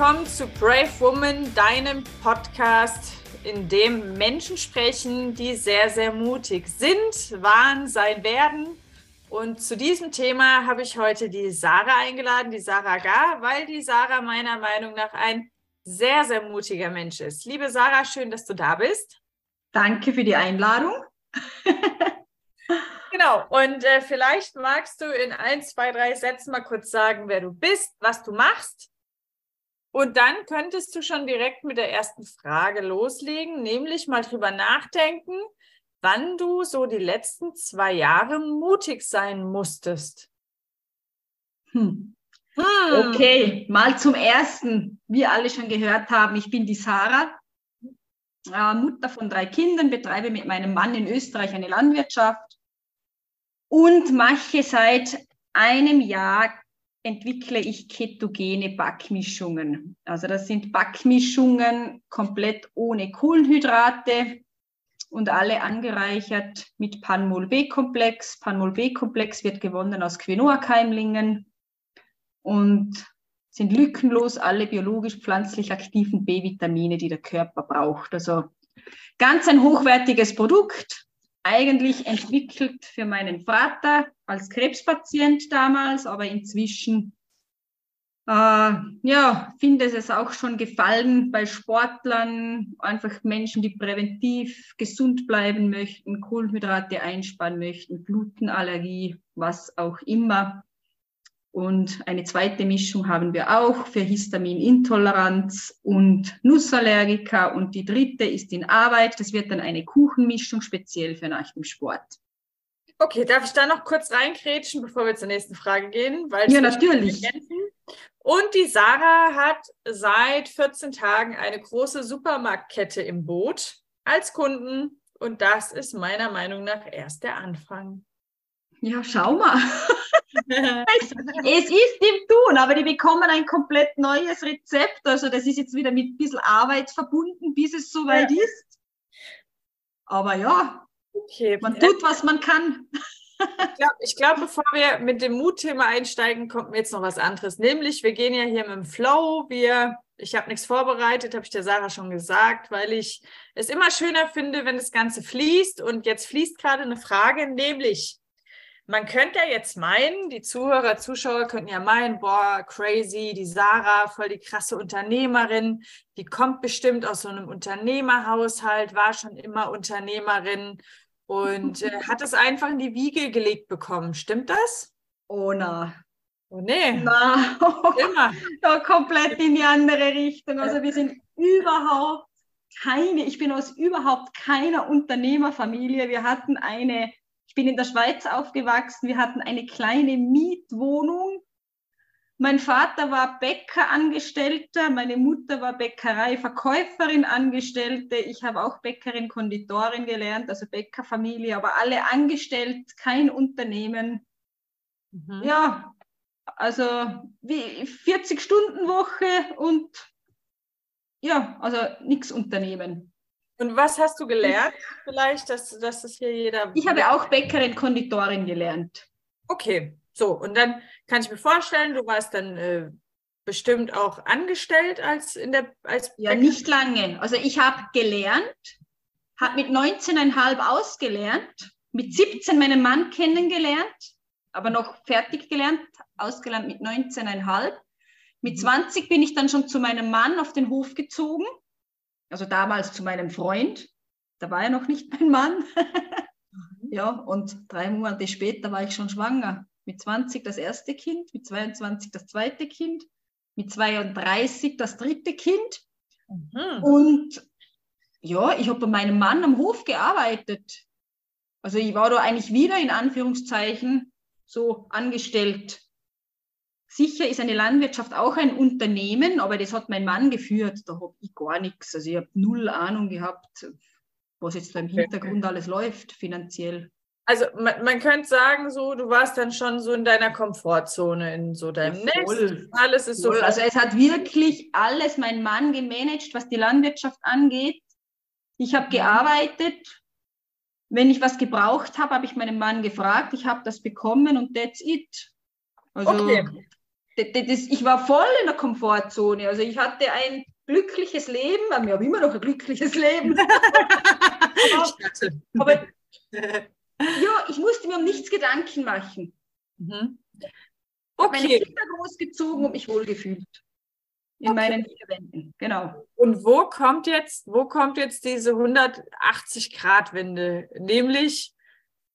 [0.00, 3.12] Willkommen zu Brave Woman, deinem Podcast,
[3.44, 8.80] in dem Menschen sprechen, die sehr, sehr mutig sind, waren, sein werden.
[9.28, 13.82] Und zu diesem Thema habe ich heute die Sarah eingeladen, die Sarah Gar, weil die
[13.82, 15.50] Sarah meiner Meinung nach ein
[15.84, 17.44] sehr, sehr mutiger Mensch ist.
[17.44, 19.20] Liebe Sarah, schön, dass du da bist.
[19.72, 20.94] Danke für die Einladung.
[23.10, 27.42] genau, und äh, vielleicht magst du in ein, zwei, drei Sätzen mal kurz sagen, wer
[27.42, 28.89] du bist, was du machst
[29.92, 35.38] und dann könntest du schon direkt mit der ersten Frage loslegen, nämlich mal drüber nachdenken,
[36.00, 40.30] wann du so die letzten zwei Jahre mutig sein musstest.
[41.72, 42.14] Hm.
[42.54, 43.08] Hm.
[43.08, 45.00] Okay, mal zum ersten.
[45.06, 47.38] Wie alle schon gehört haben, ich bin die Sarah,
[48.52, 52.58] äh, Mutter von drei Kindern, betreibe mit meinem Mann in Österreich eine Landwirtschaft
[53.68, 56.52] und mache seit einem Jahr
[57.02, 59.96] entwickle ich ketogene Backmischungen.
[60.04, 64.40] Also das sind Backmischungen komplett ohne Kohlenhydrate
[65.08, 68.38] und alle angereichert mit Panmol-B-Komplex.
[68.40, 71.50] Panmol-B-Komplex wird gewonnen aus Quinoa-Keimlingen
[72.42, 73.06] und
[73.50, 78.14] sind lückenlos alle biologisch pflanzlich aktiven B-Vitamine, die der Körper braucht.
[78.14, 78.44] Also
[79.18, 81.08] ganz ein hochwertiges Produkt,
[81.42, 87.12] eigentlich entwickelt für meinen Vater als Krebspatient damals, aber inzwischen
[88.30, 95.68] äh, ja, finde es auch schon gefallen bei Sportlern, einfach Menschen, die präventiv gesund bleiben
[95.68, 100.62] möchten, Kohlenhydrate einsparen möchten, Glutenallergie, was auch immer.
[101.52, 107.54] Und eine zweite Mischung haben wir auch für Histaminintoleranz und Nussallergiker.
[107.54, 109.18] Und die dritte ist in Arbeit.
[109.18, 112.04] Das wird dann eine Kuchenmischung speziell für nach dem Sport.
[112.98, 116.26] Okay, darf ich da noch kurz reinkrätschen, bevor wir zur nächsten Frage gehen?
[116.30, 117.26] Weil ja, natürlich.
[118.18, 125.00] Und die Sarah hat seit 14 Tagen eine große Supermarktkette im Boot als Kunden.
[125.18, 128.04] Und das ist meiner Meinung nach erst der Anfang.
[128.80, 129.60] Ja, schau mal.
[130.48, 135.00] es ist im Tun, aber die bekommen ein komplett neues Rezept.
[135.04, 138.42] Also das ist jetzt wieder mit ein bisschen Arbeit verbunden, bis es soweit ja.
[138.42, 138.78] ist.
[140.06, 141.58] Aber ja, okay.
[141.60, 142.88] man tut, was man kann.
[144.00, 147.58] Ich glaube, glaub, bevor wir mit dem Mutthema einsteigen, kommt mir jetzt noch was anderes.
[147.58, 149.46] Nämlich, wir gehen ja hier mit dem Flow.
[149.48, 153.22] Wir, ich habe nichts vorbereitet, habe ich der Sarah schon gesagt, weil ich
[153.54, 155.80] es immer schöner finde, wenn das Ganze fließt.
[155.80, 158.19] Und jetzt fließt gerade eine Frage, nämlich,
[158.90, 164.08] man könnte ja jetzt meinen, die Zuhörer, Zuschauer könnten ja meinen, boah, crazy, die Sarah,
[164.08, 165.84] voll die krasse Unternehmerin,
[166.16, 170.78] die kommt bestimmt aus so einem Unternehmerhaushalt, war schon immer Unternehmerin
[171.26, 174.12] und äh, hat es einfach in die Wiege gelegt bekommen.
[174.12, 174.92] Stimmt das?
[175.28, 175.94] Oh na.
[176.48, 176.90] Oh nee.
[176.92, 177.58] Na,
[177.96, 178.32] immer.
[178.60, 180.58] da komplett in die andere Richtung.
[180.58, 182.26] Also wir sind überhaupt
[182.82, 186.08] keine, ich bin aus überhaupt keiner Unternehmerfamilie.
[186.08, 187.12] Wir hatten eine
[187.50, 189.08] ich bin in der Schweiz aufgewachsen.
[189.08, 191.42] Wir hatten eine kleine Mietwohnung.
[192.38, 198.14] Mein Vater war Bäckerangestellter, meine Mutter war Bäckereiverkäuferin Angestellte.
[198.14, 204.24] Ich habe auch Bäckerin, Konditorin gelernt, also Bäckerfamilie, aber alle angestellt, kein Unternehmen.
[205.10, 205.42] Mhm.
[205.42, 205.92] Ja,
[206.44, 206.84] also
[207.42, 209.90] wie 40 Stunden Woche und
[211.20, 213.09] ja, also nichts Unternehmen.
[213.60, 214.74] Und was hast du gelernt?
[215.04, 216.72] Vielleicht, dass, dass das hier jeder.
[216.74, 219.06] Ich habe auch Bäckerin, Konditorin gelernt.
[219.48, 220.32] Okay, so.
[220.32, 222.90] Und dann kann ich mir vorstellen, du warst dann äh,
[223.44, 227.20] bestimmt auch angestellt als in der als Ja, nicht lange.
[227.20, 228.78] Also ich habe gelernt,
[229.38, 234.14] habe mit 19,5 ausgelernt, mit 17 meinen Mann kennengelernt,
[234.52, 235.80] aber noch fertig gelernt,
[236.16, 237.76] ausgelernt mit 19,5.
[238.40, 239.08] Mit 20 mhm.
[239.10, 241.44] bin ich dann schon zu meinem Mann auf den Hof gezogen
[242.30, 243.88] also damals zu meinem Freund,
[244.38, 245.64] da war er noch nicht mein Mann.
[246.52, 246.88] mhm.
[246.92, 249.66] Ja, und drei Monate später war ich schon schwanger.
[249.84, 253.04] Mit 20 das erste Kind, mit 22 das zweite Kind,
[253.56, 255.82] mit 32 das dritte Kind.
[256.28, 256.82] Mhm.
[256.82, 257.50] Und
[258.22, 260.84] ja, ich habe bei meinem Mann am Hof gearbeitet.
[261.62, 264.12] Also ich war da eigentlich wieder in Anführungszeichen
[264.46, 265.82] so angestellt
[266.92, 270.80] Sicher ist eine Landwirtschaft auch ein Unternehmen, aber das hat mein Mann geführt.
[270.86, 271.94] Da habe ich gar nichts.
[271.94, 273.64] Also ich habe null Ahnung gehabt,
[274.40, 276.90] was jetzt da im Hintergrund alles läuft finanziell.
[277.26, 281.54] Also man, man, könnte sagen, so du warst dann schon so in deiner Komfortzone, in
[281.54, 282.66] so deinem ja, Nest.
[282.72, 283.36] Alles ist voll.
[283.36, 283.42] so.
[283.42, 287.80] Also es hat wirklich alles mein Mann gemanagt, was die Landwirtschaft angeht.
[288.58, 288.90] Ich habe mhm.
[288.90, 290.02] gearbeitet.
[290.88, 293.32] Wenn ich was gebraucht habe, habe ich meinen Mann gefragt.
[293.32, 295.32] Ich habe das bekommen und that's it.
[295.94, 296.66] Also okay
[297.24, 299.48] das, ich war voll in der Komfortzone.
[299.48, 303.38] Also ich hatte ein glückliches Leben, ich habe immer noch ein glückliches Leben.
[305.58, 305.86] aber, aber
[307.00, 309.32] ja, ich musste mir um nichts Gedanken machen.
[309.78, 310.18] Mhm.
[311.16, 311.42] Okay.
[311.42, 313.48] Meine Kinder großgezogen und mich wohlgefühlt.
[314.38, 314.54] In okay.
[314.54, 316.06] meinen vier Wänden, genau.
[316.14, 320.70] Und wo kommt jetzt, wo kommt jetzt diese 180-Grad-Wende?
[320.78, 321.54] Nämlich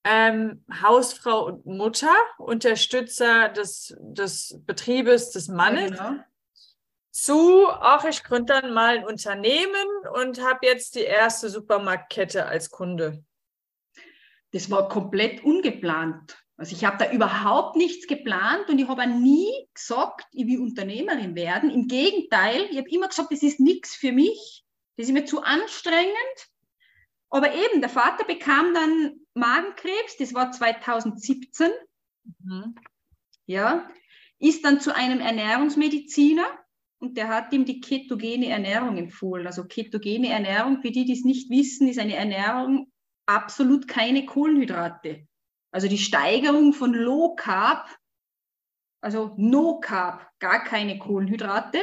[0.06, 5.90] ähm, Hausfrau und Mutter, Unterstützer des, des Betriebes des Mannes.
[5.90, 6.22] Ja, genau.
[7.10, 12.70] Zu, ach, ich gründe dann mal ein Unternehmen und habe jetzt die erste Supermarktkette als
[12.70, 13.24] Kunde.
[14.52, 16.36] Das war komplett ungeplant.
[16.58, 21.34] Also ich habe da überhaupt nichts geplant und ich habe nie gesagt, ich will Unternehmerin
[21.34, 21.70] werden.
[21.70, 24.64] Im Gegenteil, ich habe immer gesagt, das ist nichts für mich,
[24.96, 26.48] das ist mir zu anstrengend.
[27.28, 31.70] Aber eben, der Vater bekam dann Magenkrebs, das war 2017.
[32.42, 32.74] Mhm.
[33.46, 33.88] Ja,
[34.38, 36.46] ist dann zu einem Ernährungsmediziner
[36.98, 39.46] und der hat ihm die ketogene Ernährung empfohlen.
[39.46, 42.90] Also ketogene Ernährung, für die, die es nicht wissen, ist eine Ernährung
[43.26, 45.26] absolut keine Kohlenhydrate.
[45.70, 47.88] Also die Steigerung von Low Carb,
[49.02, 51.78] also No Carb, gar keine Kohlenhydrate.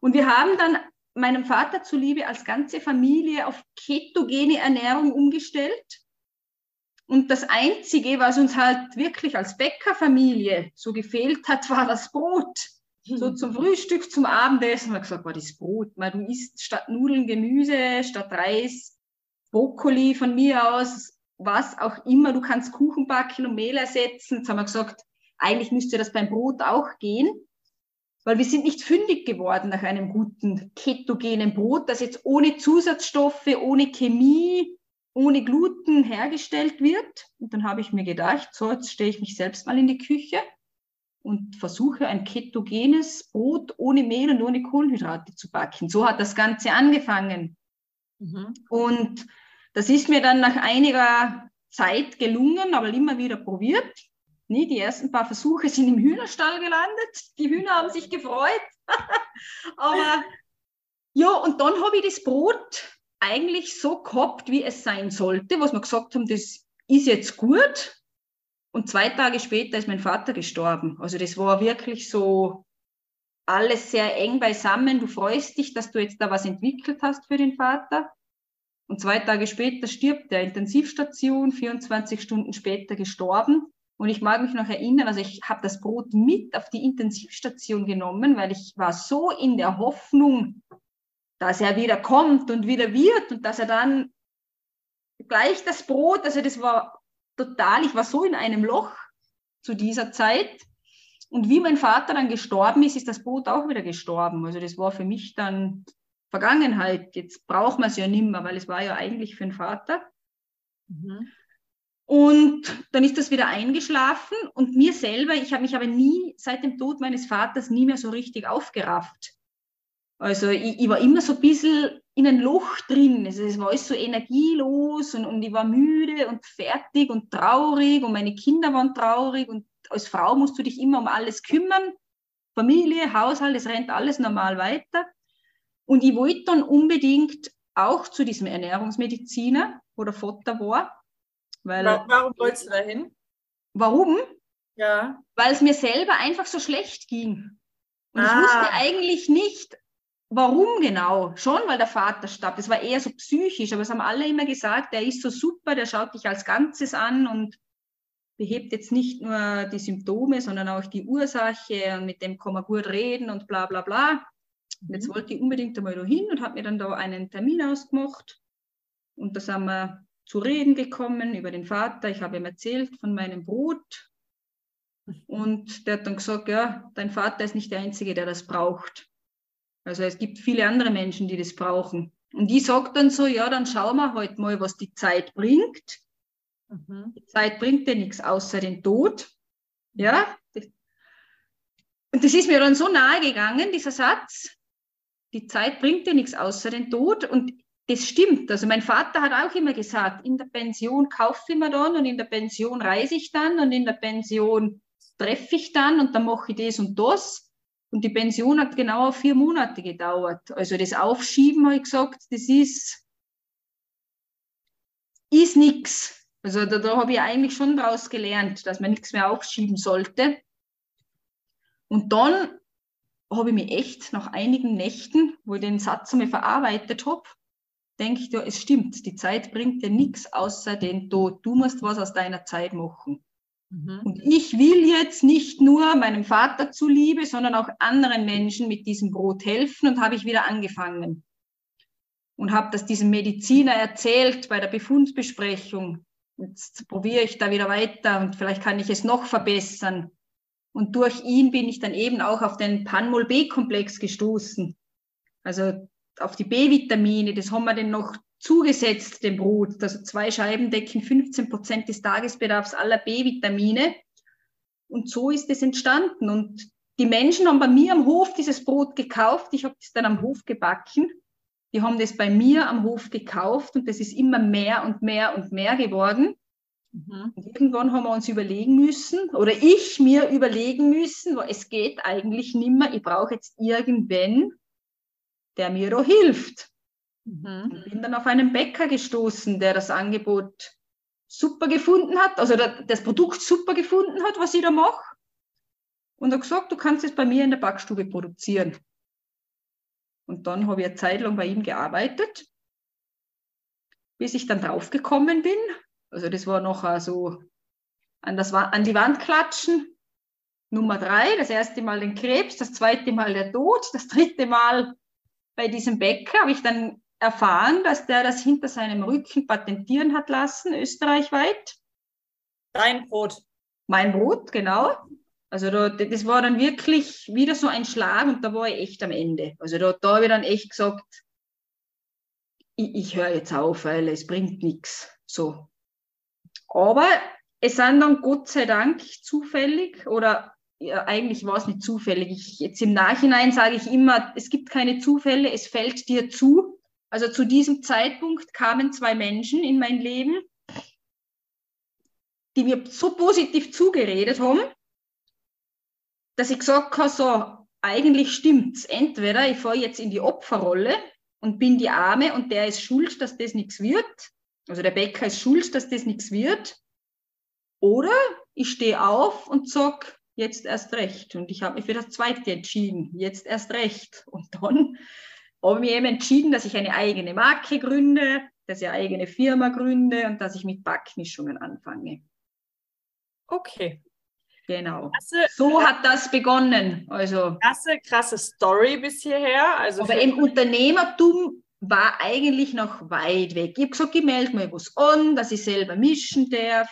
[0.00, 0.78] Und wir haben dann
[1.14, 6.07] meinem Vater zuliebe als ganze Familie auf ketogene Ernährung umgestellt.
[7.08, 12.58] Und das Einzige, was uns halt wirklich als Bäckerfamilie so gefehlt hat, war das Brot.
[13.04, 14.90] So zum Frühstück, zum Abendessen.
[14.90, 15.96] Wir haben gesagt, war das Brot.
[15.96, 18.98] Mal, du isst statt Nudeln Gemüse, statt Reis
[19.50, 22.34] Brokkoli von mir aus, was auch immer.
[22.34, 24.38] Du kannst Kuchen backen und Mehl ersetzen.
[24.38, 25.00] Jetzt haben wir gesagt,
[25.38, 27.32] eigentlich müsste das beim Brot auch gehen,
[28.24, 33.46] weil wir sind nicht fündig geworden nach einem guten ketogenen Brot, das jetzt ohne Zusatzstoffe,
[33.58, 34.77] ohne Chemie,
[35.18, 37.26] ohne Gluten hergestellt wird.
[37.40, 39.98] Und dann habe ich mir gedacht, so, jetzt stelle ich mich selbst mal in die
[39.98, 40.38] Küche
[41.22, 45.88] und versuche ein ketogenes Brot ohne Mehl und ohne Kohlenhydrate zu backen.
[45.88, 47.56] So hat das Ganze angefangen.
[48.20, 48.54] Mhm.
[48.70, 49.26] Und
[49.72, 53.92] das ist mir dann nach einiger Zeit gelungen, aber immer wieder probiert.
[54.46, 57.38] Nee, die ersten paar Versuche sind im Hühnerstall gelandet.
[57.38, 58.62] Die Hühner haben sich gefreut.
[59.76, 60.22] aber
[61.12, 65.72] ja, und dann habe ich das Brot eigentlich so gehabt, wie es sein sollte, was
[65.72, 68.02] wir gesagt haben, das ist jetzt gut.
[68.70, 70.98] Und zwei Tage später ist mein Vater gestorben.
[71.00, 72.64] Also das war wirklich so
[73.46, 75.00] alles sehr eng beisammen.
[75.00, 78.10] Du freust dich, dass du jetzt da was entwickelt hast für den Vater.
[78.88, 83.66] Und zwei Tage später stirbt der Intensivstation, 24 Stunden später gestorben.
[83.98, 87.84] Und ich mag mich noch erinnern, also ich habe das Brot mit auf die Intensivstation
[87.84, 90.62] genommen, weil ich war so in der Hoffnung,
[91.38, 94.12] dass er wieder kommt und wieder wird und dass er dann
[95.26, 97.00] gleich das Brot, also das war
[97.36, 98.92] total, ich war so in einem Loch
[99.62, 100.66] zu dieser Zeit.
[101.30, 104.46] Und wie mein Vater dann gestorben ist, ist das Brot auch wieder gestorben.
[104.46, 105.84] Also das war für mich dann
[106.30, 107.14] Vergangenheit.
[107.14, 110.02] Jetzt braucht man es ja nimmer, weil es war ja eigentlich für den Vater.
[110.88, 111.28] Mhm.
[112.06, 116.64] Und dann ist das wieder eingeschlafen und mir selber, ich habe mich aber nie, seit
[116.64, 119.34] dem Tod meines Vaters, nie mehr so richtig aufgerafft.
[120.18, 123.24] Also ich, ich war immer so ein bisschen in ein Loch drin.
[123.26, 128.02] Also es war alles so energielos und, und ich war müde und fertig und traurig
[128.02, 131.94] und meine Kinder waren traurig und als Frau musst du dich immer um alles kümmern.
[132.54, 135.06] Familie, Haushalt, es rennt alles normal weiter.
[135.86, 141.00] Und ich wollte dann unbedingt auch zu diesem Ernährungsmediziner, wo der Vater war.
[141.62, 143.14] Weil, warum wolltest du da hin?
[143.74, 144.18] Warum?
[144.74, 145.22] Ja.
[145.36, 147.58] Weil es mir selber einfach so schlecht ging.
[148.12, 148.24] Und ah.
[148.24, 149.78] ich wusste eigentlich nicht,
[150.30, 151.34] warum genau.
[151.36, 152.56] Schon, weil der Vater starb.
[152.56, 155.74] Das war eher so psychisch, aber es haben alle immer gesagt, der ist so super,
[155.74, 157.58] der schaut dich als Ganzes an und
[158.38, 162.62] behebt jetzt nicht nur die Symptome, sondern auch die Ursache und mit dem kann man
[162.62, 164.24] gut reden und bla bla bla.
[164.80, 165.14] Und jetzt mhm.
[165.14, 168.40] wollte ich unbedingt einmal da hin und habe mir dann da einen Termin ausgemacht.
[169.16, 172.10] Und da sind wir zu reden gekommen über den Vater.
[172.10, 174.10] Ich habe ihm erzählt von meinem Brot.
[175.26, 179.08] Und der hat dann gesagt, ja, dein Vater ist nicht der Einzige, der das braucht.
[179.88, 182.12] Also es gibt viele andere Menschen, die das brauchen.
[182.32, 185.98] Und ich sage dann so, ja, dann schauen wir halt mal, was die Zeit bringt.
[186.68, 187.14] Mhm.
[187.16, 189.28] Die Zeit bringt ja nichts außer den Tod.
[189.94, 190.36] Ja.
[192.12, 194.58] Und das ist mir dann so nahe gegangen, dieser Satz
[195.32, 197.24] die Zeit bringt dir nichts außer den Tod.
[197.24, 197.52] Und
[197.86, 198.50] das stimmt.
[198.50, 202.04] Also mein Vater hat auch immer gesagt, in der Pension kaufe ich mir dann und
[202.04, 204.82] in der Pension reise ich dann und in der Pension
[205.18, 207.47] treffe ich dann und dann mache ich das und das.
[207.90, 210.50] Und die Pension hat genau vier Monate gedauert.
[210.52, 213.04] Also das Aufschieben, habe ich gesagt, das ist,
[215.30, 216.26] ist nichts.
[216.42, 220.38] Also da, da habe ich eigentlich schon daraus gelernt, dass man nichts mehr aufschieben sollte.
[221.88, 222.58] Und dann
[223.32, 227.22] habe ich mich echt nach einigen Nächten, wo ich den Satz einmal verarbeitet habe,
[227.98, 231.44] denke ich, ja, es stimmt, die Zeit bringt dir nichts außer den Tod.
[231.44, 233.24] Du musst was aus deiner Zeit machen.
[233.70, 234.00] Mhm.
[234.04, 239.10] Und ich will jetzt nicht nur meinem Vater zuliebe, sondern auch anderen Menschen mit diesem
[239.10, 241.24] Brot helfen und habe ich wieder angefangen.
[242.36, 246.04] Und habe das diesem Mediziner erzählt bei der Befundsbesprechung.
[246.36, 250.12] Jetzt probiere ich da wieder weiter und vielleicht kann ich es noch verbessern.
[250.72, 254.76] Und durch ihn bin ich dann eben auch auf den Panmol-B-Komplex gestoßen.
[255.42, 255.88] Also
[256.20, 259.82] auf die B-Vitamine, das haben wir denn noch zugesetzt, dem Brot.
[259.82, 263.94] Also zwei Scheiben decken 15 Prozent des Tagesbedarfs aller B-Vitamine.
[264.88, 266.30] Und so ist es entstanden.
[266.30, 269.48] Und die Menschen haben bei mir am Hof dieses Brot gekauft.
[269.52, 271.10] Ich habe das dann am Hof gebacken.
[271.72, 275.36] Die haben das bei mir am Hof gekauft und das ist immer mehr und mehr
[275.36, 276.34] und mehr geworden.
[276.92, 277.32] Mhm.
[277.34, 282.00] Und irgendwann haben wir uns überlegen müssen, oder ich mir überlegen müssen, wo es geht
[282.04, 282.94] eigentlich nimmer.
[282.94, 284.52] Ich brauche jetzt irgendwen,
[285.58, 286.70] der mir da hilft.
[287.28, 287.84] Mhm.
[287.84, 290.76] Bin dann auf einen Bäcker gestoßen, der das Angebot
[291.26, 295.04] super gefunden hat, also das Produkt super gefunden hat, was ich da mache.
[296.16, 298.76] Und hat gesagt, du kannst es bei mir in der Backstube produzieren.
[300.26, 302.46] Und dann habe ich eine Zeit lang bei ihm gearbeitet,
[304.18, 305.58] bis ich dann draufgekommen bin.
[306.10, 307.42] Also das war noch so
[308.22, 309.94] an, das, an die Wand klatschen.
[310.70, 314.94] Nummer drei, das erste Mal den Krebs, das zweite Mal der Tod, das dritte Mal
[315.56, 320.28] bei diesem Bäcker habe ich dann erfahren, dass der das hinter seinem Rücken patentieren hat
[320.28, 321.76] lassen, österreichweit.
[322.72, 323.42] Dein Brot.
[323.86, 324.94] Mein Brot, genau.
[325.50, 329.02] Also da, das war dann wirklich wieder so ein Schlag und da war ich echt
[329.02, 329.54] am Ende.
[329.58, 331.24] Also da, da habe ich dann echt gesagt,
[332.76, 335.10] ich, ich höre jetzt auf, weil es bringt nichts.
[335.26, 335.68] So.
[336.68, 337.06] Aber
[337.60, 342.30] es sind dann Gott sei Dank zufällig oder ja, eigentlich war es nicht zufällig.
[342.30, 346.77] Ich, jetzt im Nachhinein sage ich immer, es gibt keine Zufälle, es fällt dir zu.
[347.10, 350.40] Also zu diesem Zeitpunkt kamen zwei Menschen in mein Leben,
[352.56, 354.60] die mir so positiv zugeredet haben,
[356.36, 358.84] dass ich gesagt habe, so, eigentlich stimmt's.
[358.84, 360.94] Entweder ich fahre jetzt in die Opferrolle
[361.40, 364.30] und bin die Arme und der ist schuld, dass das nichts wird.
[364.68, 366.76] Also der Bäcker ist schuld, dass das nichts wird.
[367.80, 368.12] Oder
[368.54, 371.36] ich stehe auf und sage, jetzt erst recht.
[371.36, 374.24] Und ich habe mich für das zweite entschieden, jetzt erst recht.
[374.26, 374.98] Und dann
[375.62, 379.26] habe ich mich eben entschieden, dass ich eine eigene Marke gründe, dass ich eine eigene
[379.26, 382.22] Firma gründe und dass ich mit Backmischungen anfange.
[383.46, 384.02] Okay.
[384.66, 385.10] Genau.
[385.10, 387.06] Klasse, so hat das begonnen.
[387.08, 389.78] Also, krasse, krasse Story bis hierher.
[389.78, 393.78] Also aber im Unternehmertum war eigentlich noch weit weg.
[393.78, 396.88] Ich habe gesagt, ich melde mir was an, dass ich selber mischen darf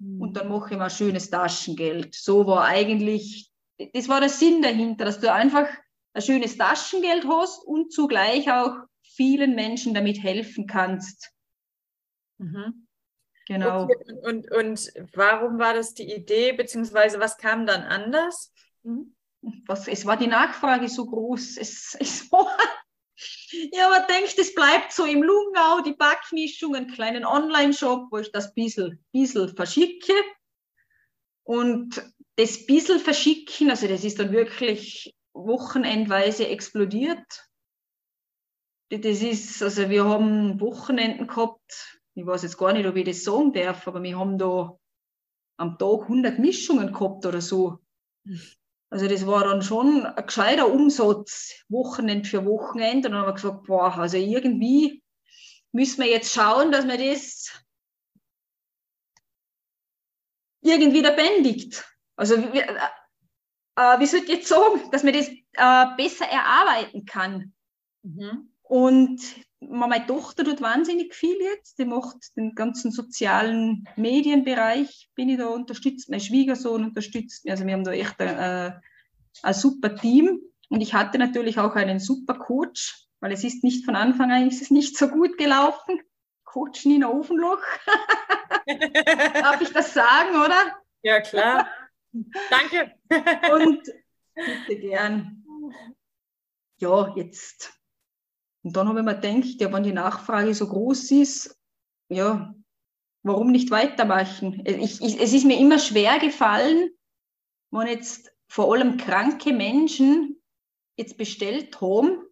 [0.00, 2.14] und dann mache ich mal schönes Taschengeld.
[2.14, 3.50] So war eigentlich,
[3.92, 5.68] das war der Sinn dahinter, dass du einfach
[6.12, 11.30] ein schönes Taschengeld hast und zugleich auch vielen Menschen damit helfen kannst.
[12.38, 12.86] Mhm.
[13.46, 13.84] Genau.
[13.84, 14.14] Okay.
[14.22, 18.52] Und, und warum war das die Idee, beziehungsweise was kam dann anders?
[18.82, 19.14] Mhm.
[19.66, 21.56] Was, es war die Nachfrage so groß.
[21.56, 22.46] Es, es war,
[23.72, 28.30] ja, aber denkt, es bleibt so im Lungau, die Backmischung, einen kleinen Online-Shop, wo ich
[28.32, 30.12] das bisschen, bisschen verschicke.
[31.44, 32.02] Und
[32.36, 35.14] das bisschen verschicken, also das ist dann wirklich
[35.46, 37.48] wochenendweise explodiert.
[38.90, 43.22] Das ist, also wir haben Wochenenden gehabt, ich weiß jetzt gar nicht, ob ich das
[43.22, 44.78] sagen darf, aber wir haben da
[45.58, 47.78] am Tag 100 Mischungen gehabt oder so.
[48.90, 53.08] Also das war dann schon ein gescheiter Umsatz, Wochenend für Wochenende.
[53.08, 55.02] Und dann haben wir gesagt, boah, also irgendwie
[55.72, 57.52] müssen wir jetzt schauen, dass man das
[60.62, 61.84] irgendwie lebendigt.
[62.16, 62.62] Also wie,
[63.78, 67.52] äh, wie soll ich jetzt sagen, dass man das äh, besser erarbeiten kann.
[68.02, 68.50] Mhm.
[68.62, 69.20] Und
[69.60, 71.78] meine Tochter tut wahnsinnig viel jetzt.
[71.78, 76.10] Die macht den ganzen sozialen Medienbereich, bin ich da unterstützt.
[76.10, 77.52] Mein Schwiegersohn unterstützt mich.
[77.52, 78.72] Also wir haben da echt ein, äh,
[79.42, 80.40] ein super Team.
[80.70, 84.48] Und ich hatte natürlich auch einen super Coach, weil es ist nicht von Anfang an
[84.48, 86.00] ist es nicht so gut gelaufen.
[86.44, 87.62] Coach Nina Ofenloch.
[89.34, 90.76] Darf ich das sagen, oder?
[91.02, 91.68] Ja, klar.
[92.12, 92.94] Danke.
[93.52, 93.82] Und
[94.34, 95.44] bitte gern.
[96.80, 97.78] Ja, jetzt
[98.68, 101.58] und dann habe ich mir gedacht, ja, wenn die Nachfrage so groß ist,
[102.10, 102.54] ja,
[103.22, 104.62] warum nicht weitermachen?
[104.66, 106.90] Ich, ich, es ist mir immer schwer gefallen,
[107.70, 110.42] wenn jetzt vor allem kranke Menschen
[110.96, 112.24] jetzt bestellt haben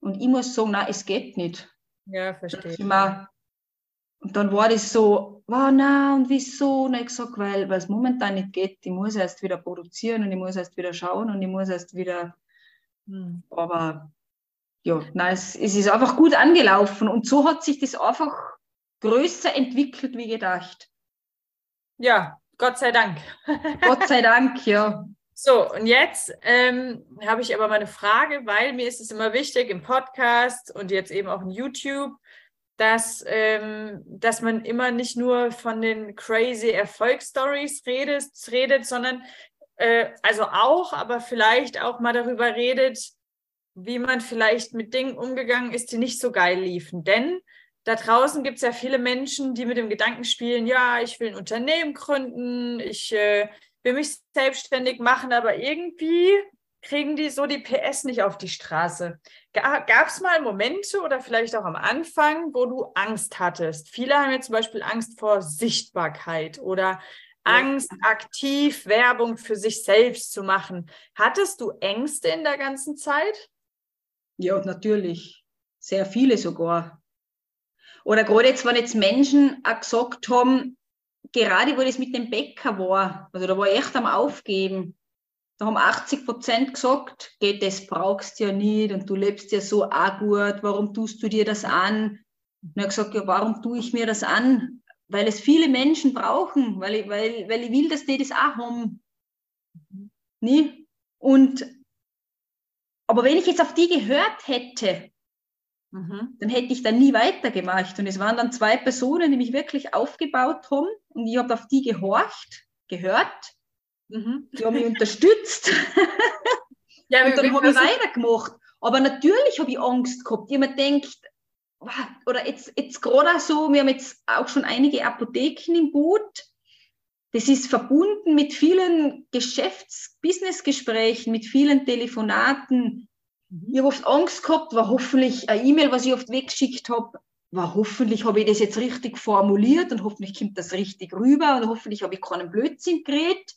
[0.00, 1.70] und ich muss sagen, nein, es geht nicht.
[2.06, 2.74] Ja, verstehe.
[2.74, 3.28] Immer,
[4.20, 6.84] und dann war das so, wow, na und wieso?
[6.84, 8.78] Und ich gesagt, weil es momentan nicht geht.
[8.82, 11.94] Ich muss erst wieder produzieren und ich muss erst wieder schauen und ich muss erst
[11.94, 12.34] wieder.
[13.06, 13.42] Hm.
[13.50, 14.10] Aber
[14.82, 18.32] ja, nein, es, es ist einfach gut angelaufen und so hat sich das einfach
[19.00, 20.88] größer entwickelt wie gedacht.
[21.98, 23.18] Ja, Gott sei Dank.
[23.82, 25.04] Gott sei Dank, ja.
[25.36, 29.32] So, und jetzt ähm, habe ich aber mal eine Frage, weil mir ist es immer
[29.32, 32.12] wichtig im Podcast und jetzt eben auch in YouTube,
[32.76, 39.22] dass, ähm, dass man immer nicht nur von den crazy Erfolgsstories redet, redet sondern
[39.76, 42.98] äh, also auch, aber vielleicht auch mal darüber redet,
[43.74, 47.04] wie man vielleicht mit Dingen umgegangen ist, die nicht so geil liefen.
[47.04, 47.40] Denn
[47.84, 51.28] da draußen gibt es ja viele Menschen, die mit dem Gedanken spielen, ja, ich will
[51.28, 53.48] ein Unternehmen gründen, ich äh,
[53.82, 56.32] will mich selbstständig machen, aber irgendwie
[56.84, 59.18] kriegen die so die PS nicht auf die Straße.
[59.52, 63.88] Gab es mal Momente oder vielleicht auch am Anfang, wo du Angst hattest?
[63.88, 67.00] Viele haben jetzt zum Beispiel Angst vor Sichtbarkeit oder
[67.42, 70.90] Angst, aktiv Werbung für sich selbst zu machen.
[71.14, 73.50] Hattest du Ängste in der ganzen Zeit?
[74.36, 75.44] Ja, natürlich.
[75.78, 77.02] Sehr viele sogar.
[78.04, 80.76] Oder gerade jetzt, wenn jetzt Menschen auch gesagt haben,
[81.32, 84.96] gerade wo das mit dem Bäcker war, also da war ich echt am Aufgeben,
[85.58, 89.60] da haben 80 Prozent gesagt, geht, das brauchst du ja nicht und du lebst ja
[89.60, 92.20] so auch gut, warum tust du dir das an?
[92.62, 94.82] Und er hat gesagt, ja, warum tue ich mir das an?
[95.08, 98.56] Weil es viele Menschen brauchen, weil ich, weil, weil ich will, dass die das auch
[98.56, 99.02] haben.
[100.40, 100.88] Nie?
[101.18, 101.66] Und,
[103.06, 105.12] aber wenn ich jetzt auf die gehört hätte,
[105.94, 106.36] Mhm.
[106.40, 107.96] Dann hätte ich da nie weitergemacht.
[108.00, 111.68] Und es waren dann zwei Personen, die mich wirklich aufgebaut haben und ich habe auf
[111.68, 113.54] die gehorcht, gehört.
[114.08, 114.48] Mhm.
[114.52, 115.70] Die haben mich unterstützt.
[117.08, 118.52] ja, und dann habe ich weitergemacht.
[118.80, 120.50] Aber natürlich habe ich Angst gehabt.
[120.50, 121.18] Ich habe mir gedacht,
[122.26, 126.44] oder jetzt, jetzt gerade so, wir haben jetzt auch schon einige Apotheken im Boot.
[127.32, 133.08] Das ist verbunden mit vielen Geschäfts-Business-Gesprächen, mit vielen Telefonaten,
[133.68, 137.18] ich habe oft Angst gehabt, war hoffentlich eine E-Mail, was ich oft weggeschickt habe,
[137.50, 141.68] war hoffentlich habe ich das jetzt richtig formuliert und hoffentlich kommt das richtig rüber und
[141.68, 143.54] hoffentlich habe ich keinen Blödsinn geredet.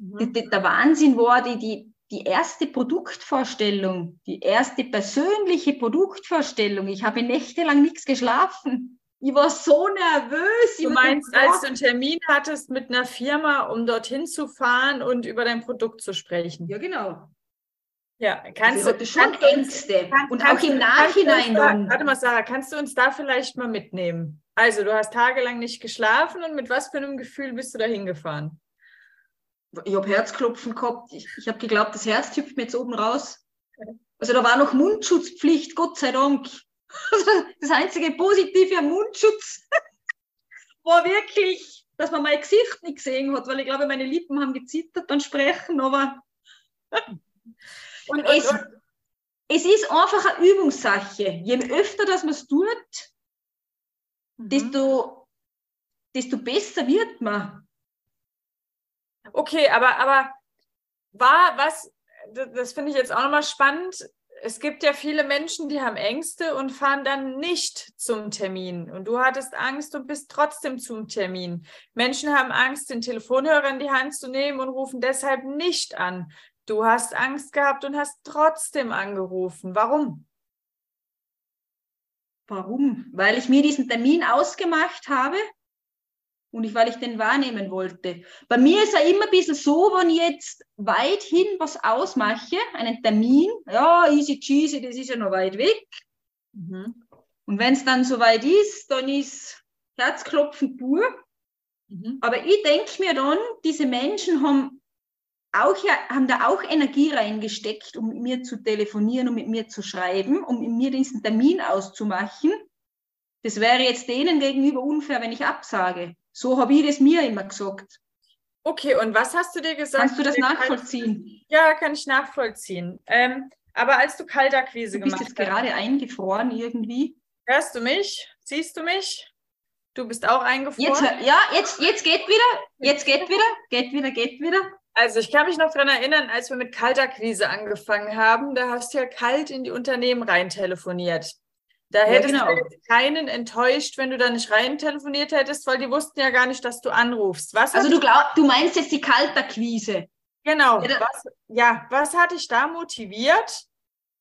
[0.00, 0.32] Mhm.
[0.32, 6.88] Der Wahnsinn war die, die, die erste Produktvorstellung, die erste persönliche Produktvorstellung.
[6.88, 8.98] Ich habe nächtelang nichts geschlafen.
[9.20, 10.78] Ich war so nervös.
[10.80, 15.26] Du meinst, als du einen Termin hattest mit einer Firma, um dorthin zu fahren und
[15.26, 16.66] über dein Produkt zu sprechen?
[16.68, 17.28] Ja, genau.
[18.18, 21.90] Ja, kannst also du schon Ängste kann, und auch im Nachhinein dann.
[21.90, 24.42] Warte mal, Sarah, kannst du uns da vielleicht mal mitnehmen?
[24.54, 27.86] Also, du hast tagelang nicht geschlafen und mit was für einem Gefühl bist du da
[27.86, 28.60] hingefahren?
[29.84, 31.12] Ich habe Herzklopfen gehabt.
[31.12, 33.46] Ich, ich habe geglaubt, das Herz hüpft mir jetzt oben raus.
[34.18, 36.48] Also, da war noch Mundschutzpflicht, Gott sei Dank.
[37.60, 39.60] Das einzige Positive am Mundschutz
[40.82, 44.52] war wirklich, dass man mein Gesicht nicht gesehen hat, weil ich glaube, meine Lippen haben
[44.52, 46.20] gezittert beim Sprechen, aber.
[48.08, 48.60] Und, es, und,
[49.52, 51.30] es ist einfach eine Übungssache.
[51.44, 52.66] Je öfter dass man es tut,
[54.36, 54.48] mhm.
[54.48, 55.28] desto,
[56.14, 57.59] desto besser wird man.
[59.32, 60.30] Okay, aber, aber
[61.12, 61.92] war was,
[62.32, 64.08] das, finde ich jetzt auch nochmal spannend.
[64.42, 68.90] Es gibt ja viele Menschen, die haben Ängste und fahren dann nicht zum Termin.
[68.90, 71.66] Und du hattest Angst und bist trotzdem zum Termin.
[71.92, 76.32] Menschen haben Angst, den Telefonhörer in die Hand zu nehmen und rufen deshalb nicht an.
[76.64, 79.74] Du hast Angst gehabt und hast trotzdem angerufen.
[79.74, 80.26] Warum?
[82.46, 83.06] Warum?
[83.12, 85.36] Weil ich mir diesen Termin ausgemacht habe
[86.52, 88.22] und ich, weil ich den wahrnehmen wollte.
[88.48, 93.02] Bei mir ist ja immer ein bisschen so, wenn ich jetzt weithin was ausmache, einen
[93.02, 95.86] Termin, ja, easy cheesy, das ist ja noch weit weg.
[96.52, 97.02] Mhm.
[97.46, 99.62] Und wenn es dann soweit ist, dann ist
[99.96, 101.02] Herzklopfen pur.
[101.88, 102.18] Mhm.
[102.20, 104.80] Aber ich denke mir dann, diese Menschen haben
[105.52, 109.68] auch ja, haben da auch Energie reingesteckt, um mit mir zu telefonieren, um mit mir
[109.68, 112.52] zu schreiben, um mit mir diesen Termin auszumachen.
[113.42, 116.14] Das wäre jetzt denen gegenüber unfair, wenn ich absage.
[116.32, 118.00] So habe ich das mir immer gesagt.
[118.62, 120.02] Okay, und was hast du dir gesagt?
[120.02, 121.42] Kannst du das nachvollziehen?
[121.48, 123.00] Ja, kann ich nachvollziehen.
[123.06, 125.20] Ähm, aber als du Kaltakquise gemacht hast.
[125.20, 127.16] Du bist jetzt gerade eingefroren irgendwie.
[127.46, 128.28] Hörst du mich?
[128.44, 129.26] Siehst du mich?
[129.94, 131.04] Du bist auch eingefroren?
[131.04, 132.64] Jetzt, ja, jetzt, jetzt geht wieder.
[132.78, 133.44] Jetzt geht wieder.
[133.70, 134.60] Geht wieder, geht wieder.
[134.92, 138.92] Also ich kann mich noch daran erinnern, als wir mit Kaltakquise angefangen haben, da hast
[138.92, 141.32] du ja kalt in die Unternehmen rein telefoniert.
[141.92, 142.62] Da hättest ja, genau.
[142.62, 146.46] du keinen enttäuscht, wenn du da nicht rein telefoniert hättest, weil die wussten ja gar
[146.46, 147.52] nicht, dass du anrufst.
[147.52, 150.06] Was also du glaubst, du meinst jetzt die Kaltakquise.
[150.44, 150.80] Genau.
[150.82, 153.64] Ja, was, ja, was hat dich da motiviert,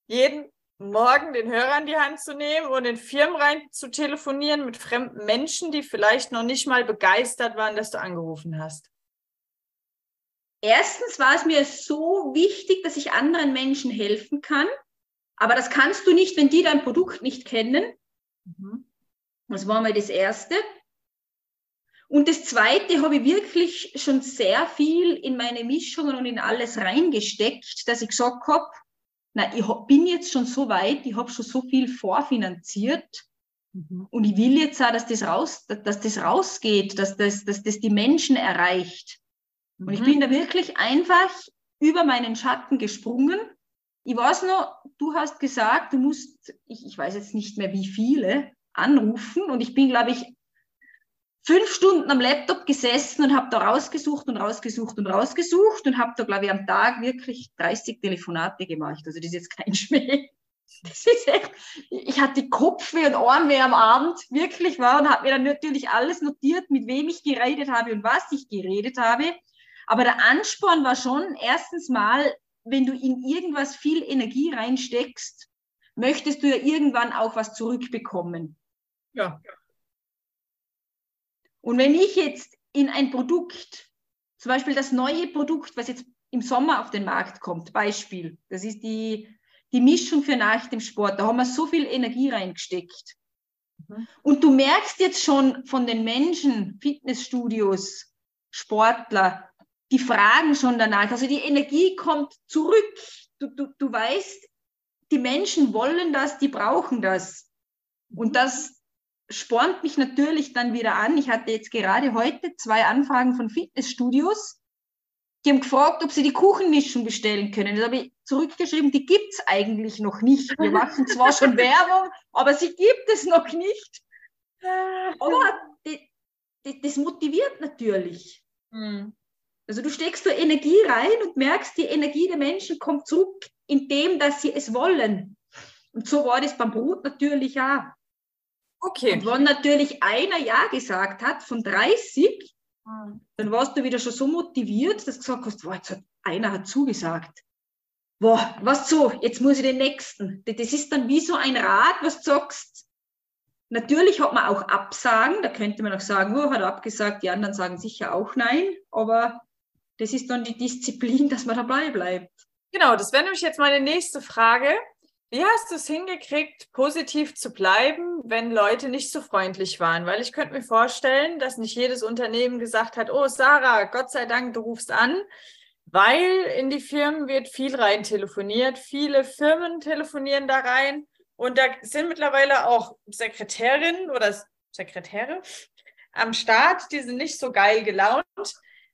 [0.07, 4.65] jeden morgen den Hörer in die Hand zu nehmen und in Firmen rein zu telefonieren
[4.65, 8.89] mit fremden Menschen, die vielleicht noch nicht mal begeistert waren, dass du angerufen hast?
[10.61, 14.67] Erstens war es mir so wichtig, dass ich anderen Menschen helfen kann.
[15.39, 17.93] Aber das kannst du nicht, wenn die dein Produkt nicht kennen.
[18.45, 18.85] Mhm.
[19.47, 20.55] Das war mal das Erste.
[22.09, 26.77] Und das Zweite habe ich wirklich schon sehr viel in meine Mischungen und in alles
[26.77, 28.65] reingesteckt, dass ich gesagt habe,
[29.33, 33.25] na, ich bin jetzt schon so weit, ich habe schon so viel vorfinanziert
[33.73, 34.07] mhm.
[34.09, 37.79] und ich will jetzt auch, dass das, raus, dass das rausgeht, dass das, dass das
[37.79, 39.19] die Menschen erreicht.
[39.77, 39.87] Mhm.
[39.87, 40.05] Und ich mhm.
[40.05, 41.31] bin da wirklich einfach
[41.79, 43.39] über meinen Schatten gesprungen.
[44.09, 47.85] Ich weiß noch, du hast gesagt, du musst, ich, ich weiß jetzt nicht mehr wie
[47.85, 50.25] viele, anrufen und ich bin, glaube ich,
[51.45, 56.13] fünf Stunden am Laptop gesessen und habe da rausgesucht und rausgesucht und rausgesucht und habe
[56.17, 59.03] da, glaube ich, am Tag wirklich 30 Telefonate gemacht.
[59.05, 60.27] Also das ist jetzt kein Schmäh.
[60.81, 61.51] Das ist echt,
[61.91, 66.23] ich hatte Kopfweh und Ohrenweh am Abend, wirklich war, und habe mir dann natürlich alles
[66.23, 69.35] notiert, mit wem ich geredet habe und was ich geredet habe.
[69.85, 75.49] Aber der Ansporn war schon, erstens mal, wenn du in irgendwas viel Energie reinsteckst,
[75.95, 78.57] möchtest du ja irgendwann auch was zurückbekommen.
[79.13, 79.41] Ja.
[81.61, 83.89] Und wenn ich jetzt in ein Produkt,
[84.37, 88.63] zum Beispiel das neue Produkt, was jetzt im Sommer auf den Markt kommt, Beispiel, das
[88.63, 89.27] ist die,
[89.71, 93.15] die Mischung für nach dem Sport, da haben wir so viel Energie reingesteckt.
[93.87, 94.07] Mhm.
[94.21, 98.13] Und du merkst jetzt schon von den Menschen, Fitnessstudios,
[98.51, 99.48] Sportler,
[99.91, 101.11] die fragen schon danach.
[101.11, 102.93] Also die Energie kommt zurück.
[103.39, 104.47] Du, du, du weißt,
[105.11, 107.49] die Menschen wollen das, die brauchen das.
[108.13, 108.79] Und das,
[109.29, 111.17] spornt mich natürlich dann wieder an.
[111.17, 114.59] Ich hatte jetzt gerade heute zwei Anfragen von Fitnessstudios.
[115.45, 117.75] Die haben gefragt, ob sie die Kuchenmischung bestellen können.
[117.75, 120.53] Das habe ich zurückgeschrieben, die gibt es eigentlich noch nicht.
[120.59, 124.01] Wir machen zwar schon Werbung, aber sie gibt es noch nicht.
[125.19, 125.53] Aber
[125.85, 126.11] die,
[126.65, 128.43] die, das motiviert natürlich.
[128.71, 129.15] Mhm.
[129.69, 134.17] Also du steckst da Energie rein und merkst, die Energie der Menschen kommt zurück, indem
[134.17, 135.37] dass sie es wollen.
[135.91, 137.83] Und so war das beim Brot natürlich auch.
[138.81, 139.13] Okay.
[139.13, 143.21] Und wenn natürlich einer Ja gesagt hat von 30, mhm.
[143.37, 146.51] dann warst du wieder schon so motiviert, dass du gesagt hast, wow, jetzt hat einer
[146.51, 147.43] hat zugesagt.
[148.19, 150.43] Boah, was so, jetzt muss ich den nächsten.
[150.45, 152.87] Das ist dann wie so ein Rad, was du sagst.
[153.69, 157.29] Natürlich hat man auch Absagen, da könnte man auch sagen, oh, hat er abgesagt, die
[157.29, 159.39] anderen sagen sicher auch nein, aber
[159.99, 162.31] das ist dann die Disziplin, dass man dabei bleibt.
[162.71, 164.69] Genau, das wäre nämlich jetzt meine nächste Frage.
[165.31, 170.07] Wie hast du es hingekriegt, positiv zu bleiben, wenn Leute nicht so freundlich waren?
[170.07, 174.25] Weil ich könnte mir vorstellen, dass nicht jedes Unternehmen gesagt hat, oh Sarah, Gott sei
[174.25, 175.21] Dank, du rufst an,
[175.85, 178.79] weil in die Firmen wird viel rein telefoniert.
[178.79, 184.33] Viele Firmen telefonieren da rein und da sind mittlerweile auch Sekretärinnen oder
[184.71, 185.41] Sekretäre
[186.11, 188.25] am Start, die sind nicht so geil gelaunt.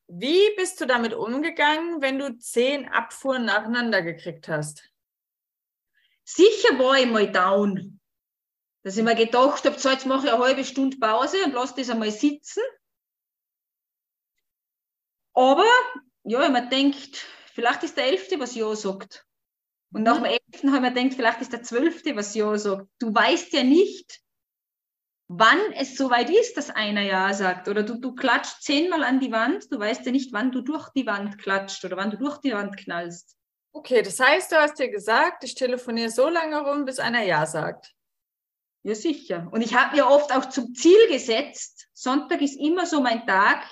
[0.07, 4.89] Wie bist du damit umgegangen, wenn du zehn Abfuhren nacheinander gekriegt hast?
[6.23, 7.99] Sicher war ich mal down.
[8.83, 11.75] Dass ich mir gedacht habe, so jetzt mache ich eine halbe Stunde Pause und lasse
[11.77, 12.61] das einmal sitzen.
[15.33, 15.65] Aber,
[16.23, 19.25] ja, ich mir denkt, vielleicht ist der Elfte, was Ja sagt.
[19.91, 22.87] Und nach dem Elften habe ich mir gedacht, vielleicht ist der Zwölfte, was Ja sagt.
[22.99, 24.21] Du weißt ja nicht,
[25.27, 27.67] wann es soweit ist, dass einer Ja sagt.
[27.67, 30.89] Oder du, du klatscht zehnmal an die Wand, du weißt ja nicht, wann du durch
[30.89, 33.35] die Wand klatscht oder wann du durch die Wand knallst.
[33.71, 37.45] Okay, das heißt, du hast dir gesagt, ich telefoniere so lange rum, bis einer Ja
[37.45, 37.93] sagt.
[38.83, 39.49] Ja, sicher.
[39.51, 43.67] Und ich habe mir oft auch zum Ziel gesetzt, Sonntag ist immer so mein Tag,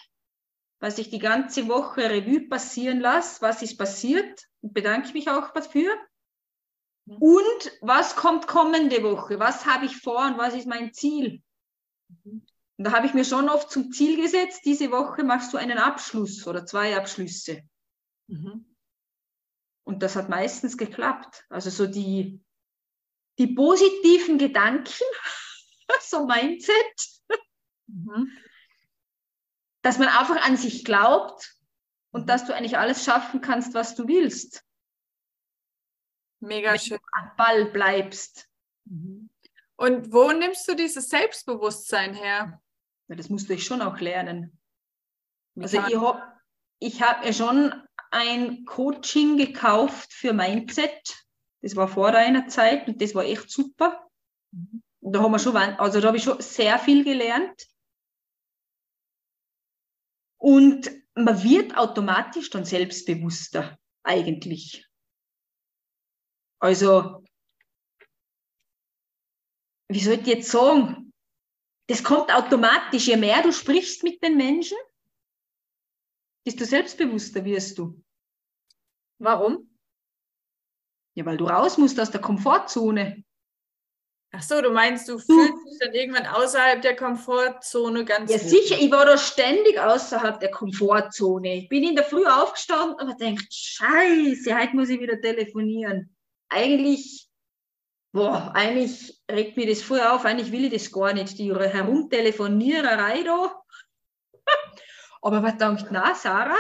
[0.80, 5.52] was ich die ganze Woche Revue passieren lasse, was ist passiert und bedanke mich auch
[5.52, 5.94] dafür.
[7.06, 7.18] Mhm.
[7.18, 9.40] Und was kommt kommende Woche?
[9.40, 11.42] Was habe ich vor und was ist mein Ziel?
[12.08, 12.46] Mhm.
[12.78, 15.78] Und da habe ich mir schon oft zum Ziel gesetzt, diese Woche machst du einen
[15.78, 17.62] Abschluss oder zwei Abschlüsse.
[18.28, 18.76] Mhm.
[19.84, 21.46] Und das hat meistens geklappt.
[21.50, 22.42] Also so die,
[23.38, 25.04] die positiven Gedanken,
[26.02, 27.22] so Mindset,
[27.88, 28.32] mhm.
[29.82, 31.56] dass man einfach an sich glaubt
[32.12, 34.64] und dass du eigentlich alles schaffen kannst, was du willst.
[36.44, 37.00] Mega schön.
[37.14, 38.50] Am Ball bleibst.
[38.86, 39.30] Mhm.
[39.76, 42.62] Und wo nimmst du dieses Selbstbewusstsein her?
[43.08, 44.58] Ja, das musste ich schon auch lernen.
[45.60, 46.22] Also ich habe
[46.80, 47.74] ich hab ja schon
[48.12, 51.26] ein Coaching gekauft für Mindset.
[51.62, 54.08] Das war vor einer Zeit und das war echt super.
[54.52, 57.68] Und da haben wir schon, also da habe ich schon sehr viel gelernt.
[60.38, 64.86] Und man wird automatisch dann selbstbewusster, eigentlich.
[66.64, 67.22] Also,
[69.90, 71.12] wie soll ich jetzt sagen?
[71.88, 73.06] Das kommt automatisch.
[73.08, 74.78] Je mehr du sprichst mit den Menschen,
[76.48, 78.02] desto selbstbewusster wirst du.
[79.20, 79.78] Warum?
[81.16, 83.26] Ja, weil du raus musst aus der Komfortzone.
[84.32, 88.38] Ach so, du meinst, du, du fühlst dich dann irgendwann außerhalb der Komfortzone ganz Ja,
[88.38, 88.48] gut.
[88.48, 91.56] sicher, ich war da ständig außerhalb der Komfortzone.
[91.58, 96.16] Ich bin in der Früh aufgestanden und denkt, scheiße, heute muss ich wieder telefonieren.
[96.50, 97.30] Eigentlich,
[98.12, 103.24] boah, eigentlich regt mir das voll auf, eigentlich will ich das gar nicht, die Herumtelefoniererei
[103.24, 103.64] da.
[105.22, 106.60] Aber man denkt, na, Sarah,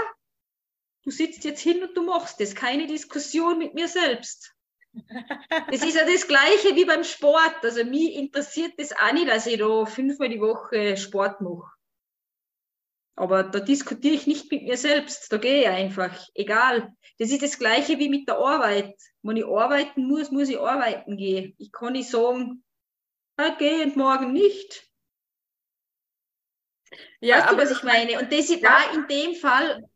[1.03, 4.53] du sitzt jetzt hin und du machst das, keine Diskussion mit mir selbst.
[5.71, 7.57] Es ist ja das Gleiche wie beim Sport.
[7.63, 11.72] Also mich interessiert das auch nicht, dass ich da fünfmal die Woche Sport mache.
[13.15, 16.93] Aber da diskutiere ich nicht mit mir selbst, da gehe ich einfach, egal.
[17.19, 18.95] Das ist das Gleiche wie mit der Arbeit.
[19.21, 21.53] Wenn ich arbeiten muss, muss ich arbeiten gehen.
[21.59, 22.63] Ich kann nicht sagen,
[23.39, 24.89] heute gehe und morgen nicht.
[27.21, 28.19] Ja, weißt aber du, was ich meine?
[28.19, 28.61] Und das ja.
[28.63, 29.87] war in dem Fall,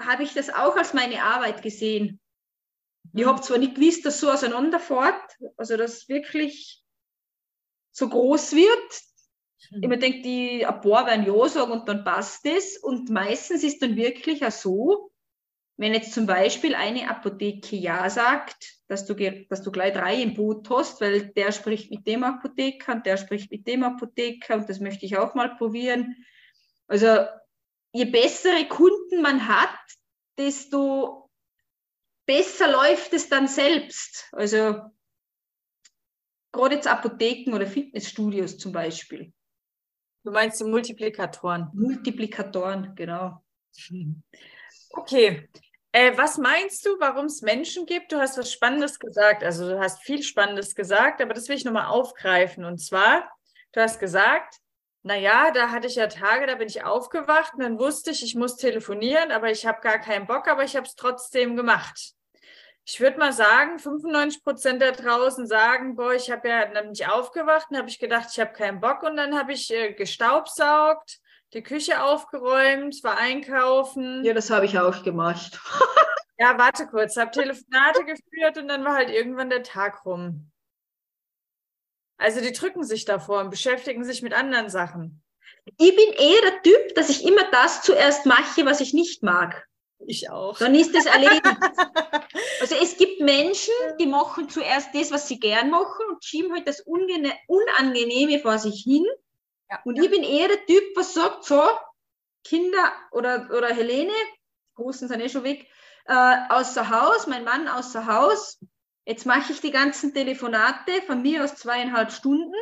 [0.00, 2.20] habe ich das auch als meine Arbeit gesehen.
[3.12, 6.82] Ich habe zwar nicht gewusst, dass so auseinanderfährt, also dass wirklich
[7.92, 9.02] so groß wird.
[9.70, 9.82] Mhm.
[9.82, 12.78] Ich mir denke, die ein paar werden ja sagen und dann passt es.
[12.78, 15.12] Und meistens ist dann wirklich auch so,
[15.76, 19.14] wenn jetzt zum Beispiel eine Apotheke ja sagt, dass du,
[19.48, 23.16] dass du gleich drei im Boot hast, weil der spricht mit dem Apotheker und der
[23.16, 26.16] spricht mit dem Apotheker und das möchte ich auch mal probieren.
[26.86, 27.24] Also
[27.92, 29.78] je bessere Kunden man hat,
[30.36, 31.30] desto
[32.26, 34.28] besser läuft es dann selbst.
[34.32, 34.82] Also
[36.52, 39.32] gerade jetzt Apotheken oder Fitnessstudios zum Beispiel.
[40.22, 41.70] Du meinst die Multiplikatoren?
[41.72, 43.42] Multiplikatoren, genau.
[44.90, 45.48] Okay.
[45.92, 48.12] Äh, was meinst du, warum es Menschen gibt?
[48.12, 49.42] Du hast was Spannendes gesagt.
[49.42, 52.64] Also du hast viel Spannendes gesagt, aber das will ich nochmal aufgreifen.
[52.64, 53.28] Und zwar,
[53.72, 54.56] du hast gesagt,
[55.02, 58.34] naja, da hatte ich ja Tage, da bin ich aufgewacht und dann wusste ich, ich
[58.34, 62.14] muss telefonieren, aber ich habe gar keinen Bock, aber ich habe es trotzdem gemacht
[62.84, 66.92] ich würde mal sagen, 95 Prozent da draußen sagen, boah, ich habe ja, dann bin
[66.92, 69.92] ich aufgewacht und habe ich gedacht, ich habe keinen Bock und dann habe ich äh,
[69.92, 71.20] gestaubsaugt,
[71.52, 74.24] die Küche aufgeräumt, war einkaufen.
[74.24, 75.60] Ja, das habe ich auch gemacht.
[76.38, 80.50] ja, warte kurz, habe Telefonate geführt und dann war halt irgendwann der Tag rum.
[82.18, 85.22] Also die drücken sich davor und beschäftigen sich mit anderen Sachen.
[85.78, 89.66] Ich bin eher der Typ, dass ich immer das zuerst mache, was ich nicht mag.
[90.06, 90.58] Ich auch.
[90.58, 91.44] Dann ist es erledigt.
[92.60, 96.66] also es gibt Menschen, die machen zuerst das, was sie gern machen und schieben halt
[96.66, 99.06] das Unangenehme vor sich hin.
[99.70, 99.80] Ja.
[99.84, 101.62] Und ich bin eher der Typ, was sagt, so,
[102.44, 104.12] Kinder oder, oder Helene,
[104.74, 105.68] Großen sind eh schon weg,
[106.06, 108.58] äh, außer Haus, mein Mann außer Haus.
[109.04, 112.54] Jetzt mache ich die ganzen Telefonate von mir aus zweieinhalb Stunden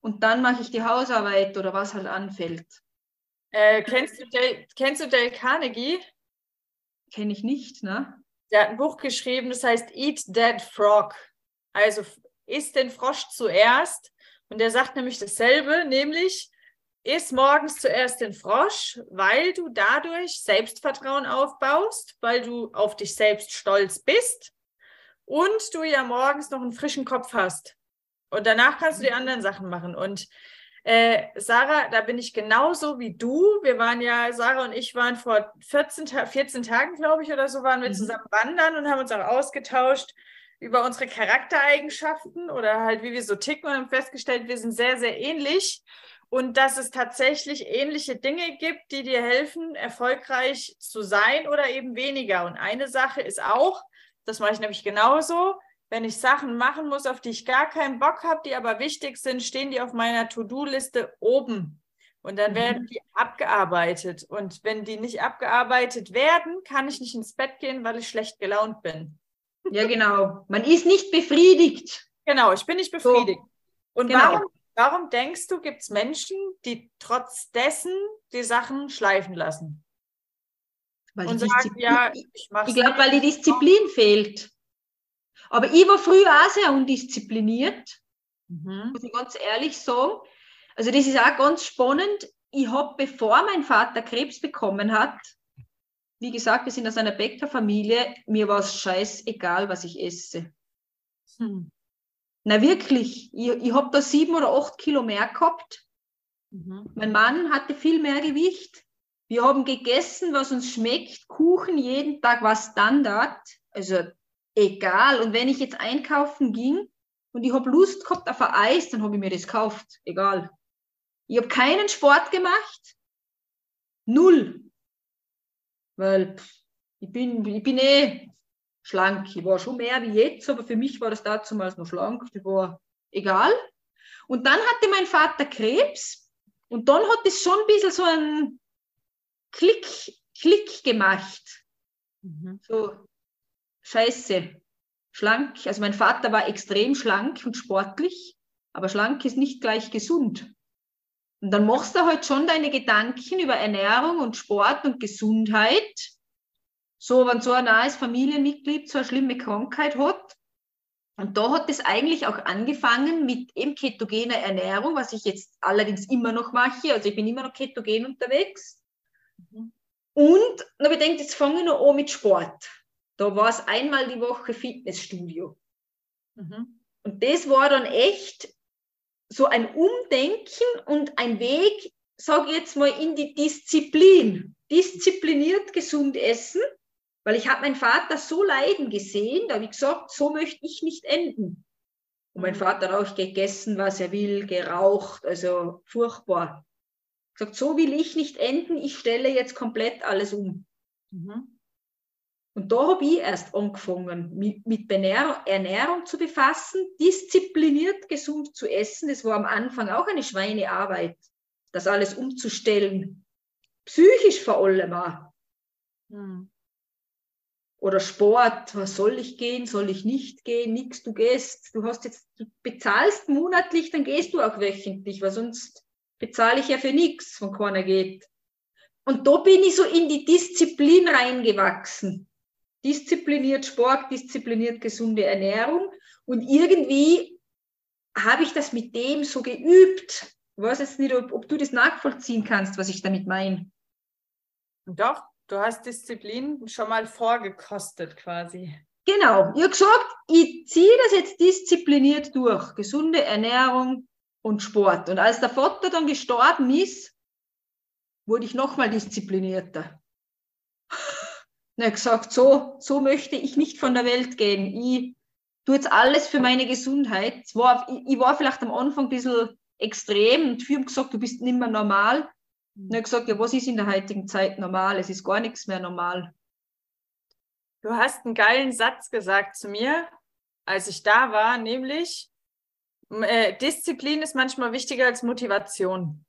[0.00, 2.66] und dann mache ich die Hausarbeit oder was halt anfällt.
[3.52, 5.98] Äh, kennst, du Dale, kennst du Dale Carnegie?
[7.12, 8.14] Kenne ich nicht, ne?
[8.50, 11.14] Der hat ein Buch geschrieben, das heißt Eat Dead Frog.
[11.72, 12.02] Also
[12.46, 14.12] isst den Frosch zuerst.
[14.48, 16.50] Und der sagt nämlich dasselbe, nämlich
[17.04, 23.52] iss morgens zuerst den Frosch, weil du dadurch Selbstvertrauen aufbaust, weil du auf dich selbst
[23.52, 24.52] stolz bist
[25.24, 27.76] und du ja morgens noch einen frischen Kopf hast.
[28.30, 29.94] Und danach kannst du die anderen Sachen machen.
[29.94, 30.28] Und
[30.84, 33.42] äh, Sarah, da bin ich genauso wie du.
[33.62, 37.62] Wir waren ja, Sarah und ich waren vor 14, 14 Tagen, glaube ich, oder so,
[37.62, 37.94] waren wir mhm.
[37.94, 40.14] zusammen wandern und haben uns auch ausgetauscht
[40.58, 44.98] über unsere Charaktereigenschaften oder halt, wie wir so ticken und haben festgestellt, wir sind sehr,
[44.98, 45.82] sehr ähnlich
[46.28, 51.96] und dass es tatsächlich ähnliche Dinge gibt, die dir helfen, erfolgreich zu sein oder eben
[51.96, 52.44] weniger.
[52.44, 53.82] Und eine Sache ist auch,
[54.26, 55.54] das mache ich nämlich genauso,
[55.90, 59.18] wenn ich Sachen machen muss, auf die ich gar keinen Bock habe, die aber wichtig
[59.18, 61.82] sind, stehen die auf meiner To-Do-Liste oben.
[62.22, 62.56] Und dann mhm.
[62.56, 64.24] werden die abgearbeitet.
[64.24, 68.38] Und wenn die nicht abgearbeitet werden, kann ich nicht ins Bett gehen, weil ich schlecht
[68.38, 69.18] gelaunt bin.
[69.70, 70.44] Ja, genau.
[70.48, 72.08] Man ist nicht befriedigt.
[72.24, 73.40] Genau, ich bin nicht befriedigt.
[73.40, 74.00] So.
[74.00, 74.20] Und genau.
[74.20, 74.42] warum,
[74.74, 77.92] warum denkst du, gibt es Menschen, die trotz dessen
[78.32, 79.82] die Sachen schleifen lassen?
[81.14, 84.50] Weil und sagen, ja, ich, ich glaube, weil die Disziplin fehlt.
[85.50, 88.00] Aber ich war früher auch sehr undiszipliniert,
[88.48, 88.90] mhm.
[88.92, 90.20] muss ich ganz ehrlich sagen.
[90.76, 92.32] Also das ist auch ganz spannend.
[92.52, 95.18] Ich habe, bevor mein Vater Krebs bekommen hat,
[96.20, 100.52] wie gesagt, wir sind aus einer Bäckerfamilie, mir war es scheißegal, was ich esse.
[101.38, 101.70] Hm.
[102.44, 105.86] Na wirklich, ich, ich habe da sieben oder acht Kilo mehr gehabt.
[106.50, 106.90] Mhm.
[106.94, 108.84] Mein Mann hatte viel mehr Gewicht.
[109.28, 111.28] Wir haben gegessen, was uns schmeckt.
[111.28, 113.40] Kuchen jeden Tag war Standard.
[113.70, 114.04] Also
[114.60, 115.20] egal.
[115.20, 116.88] Und wenn ich jetzt einkaufen ging,
[117.32, 120.00] und ich habe Lust gehabt auf ein Eis, dann habe ich mir das gekauft.
[120.04, 120.50] Egal.
[121.28, 122.96] Ich habe keinen Sport gemacht.
[124.04, 124.64] Null.
[125.96, 126.36] Weil
[126.98, 128.30] ich bin, ich bin eh
[128.82, 129.28] schlank.
[129.36, 132.24] Ich war schon mehr wie jetzt, aber für mich war das damals noch schlank.
[132.32, 132.80] Das war
[133.12, 133.52] egal.
[134.26, 136.30] Und dann hatte mein Vater Krebs
[136.68, 138.60] und dann hat es schon ein bisschen so einen
[139.52, 139.86] Klick,
[140.40, 141.64] Klick gemacht.
[142.22, 142.60] Mhm.
[142.62, 143.06] So,
[143.90, 144.54] scheiße,
[145.10, 145.66] schlank.
[145.66, 148.36] Also mein Vater war extrem schlank und sportlich,
[148.72, 150.52] aber schlank ist nicht gleich gesund.
[151.42, 155.94] Und dann machst du halt schon deine Gedanken über Ernährung und Sport und Gesundheit.
[156.98, 160.36] So, wenn so ein nahes Familienmitglied so eine schlimme Krankheit hat.
[161.16, 166.08] Und da hat es eigentlich auch angefangen mit eben ketogener Ernährung, was ich jetzt allerdings
[166.10, 166.92] immer noch mache.
[166.92, 168.82] Also ich bin immer noch ketogen unterwegs.
[169.50, 169.72] Mhm.
[170.12, 172.68] Und dann habe ich gedacht, jetzt fange ich noch an mit Sport.
[173.20, 175.54] Da war es einmal die Woche Fitnessstudio.
[176.36, 176.80] Mhm.
[177.02, 178.48] Und das war dann echt
[179.28, 184.56] so ein Umdenken und ein Weg, sage ich jetzt mal, in die Disziplin.
[184.70, 186.62] Diszipliniert gesund essen,
[187.24, 190.80] weil ich habe meinen Vater so leiden gesehen, da habe ich gesagt, so möchte ich
[190.82, 191.66] nicht enden.
[192.32, 192.58] Und mein mhm.
[192.58, 196.64] Vater hat auch gegessen, was er will, geraucht, also furchtbar.
[197.34, 200.64] Gesagt, so will ich nicht enden, ich stelle jetzt komplett alles um.
[201.10, 201.59] Mhm.
[202.60, 209.08] Und da habe ich erst angefangen, mit, mit Ernährung zu befassen, diszipliniert gesund zu essen.
[209.08, 211.16] Das war am Anfang auch eine Schweinearbeit,
[211.72, 213.24] das alles umzustellen.
[213.86, 215.32] Psychisch vor allem auch.
[216.10, 216.50] Hm.
[217.78, 222.04] Oder Sport, was soll ich gehen, soll ich nicht gehen, nix, du gehst, du hast
[222.04, 225.82] jetzt, du bezahlst monatlich, dann gehst du auch wöchentlich, weil sonst
[226.18, 228.26] bezahle ich ja für nichts, wenn keiner geht.
[229.06, 232.26] Und da bin ich so in die Disziplin reingewachsen
[232.84, 235.92] diszipliniert Sport, diszipliniert gesunde Ernährung.
[236.24, 237.38] Und irgendwie
[238.16, 240.36] habe ich das mit dem so geübt.
[240.56, 243.70] Ich weiß jetzt nicht, ob, ob du das nachvollziehen kannst, was ich damit meine.
[244.86, 248.74] Doch, du hast Disziplin schon mal vorgekostet quasi.
[249.06, 252.74] Genau, ich habe gesagt, ich ziehe das jetzt diszipliniert durch.
[252.74, 254.08] Gesunde Ernährung
[254.42, 255.08] und Sport.
[255.08, 257.14] Und als der Vater dann gestorben ist,
[258.26, 259.99] wurde ich nochmal disziplinierter.
[261.80, 264.66] Und er hat gesagt, so, so möchte ich nicht von der Welt gehen.
[264.66, 265.16] Ich
[265.64, 267.42] tue jetzt alles für meine Gesundheit.
[267.54, 271.18] War, ich, ich, war vielleicht am Anfang ein bisschen extrem und viele haben gesagt, du
[271.18, 272.30] bist nicht mehr normal.
[272.76, 274.98] Und er hat gesagt, ja, was ist in der heutigen Zeit normal?
[274.98, 276.34] Es ist gar nichts mehr normal.
[277.80, 280.06] Du hast einen geilen Satz gesagt zu mir,
[280.66, 282.28] als ich da war, nämlich,
[283.08, 286.26] äh, Disziplin ist manchmal wichtiger als Motivation.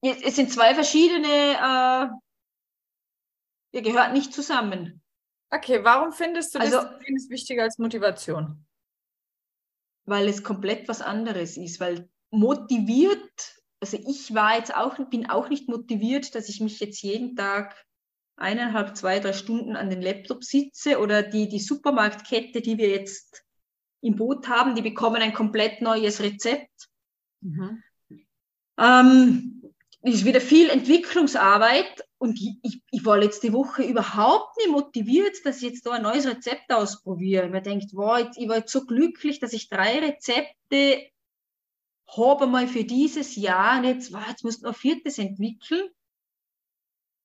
[0.00, 2.27] Es sind zwei verschiedene äh,
[3.72, 5.02] Ihr gehört nicht zusammen.
[5.50, 8.66] Okay, warum findest du also, Disziplin ist wichtiger als Motivation?
[10.04, 15.48] Weil es komplett was anderes ist, weil motiviert, also ich war jetzt auch, bin auch
[15.48, 17.74] nicht motiviert, dass ich mich jetzt jeden Tag
[18.36, 23.44] eineinhalb, zwei, drei Stunden an den Laptop sitze oder die, die Supermarktkette, die wir jetzt
[24.00, 26.88] im Boot haben, die bekommen ein komplett neues Rezept.
[27.40, 27.82] Mhm.
[28.78, 29.62] Ähm,
[30.02, 35.58] ist wieder viel Entwicklungsarbeit und ich, ich, ich, war letzte Woche überhaupt nicht motiviert, dass
[35.58, 37.48] ich jetzt da ein neues Rezept ausprobiere.
[37.48, 41.08] Man denkt, wow, jetzt, ich war jetzt so glücklich, dass ich drei Rezepte
[42.16, 45.88] habe mal für dieses Jahr und jetzt, wow, jetzt muss noch viertes entwickeln.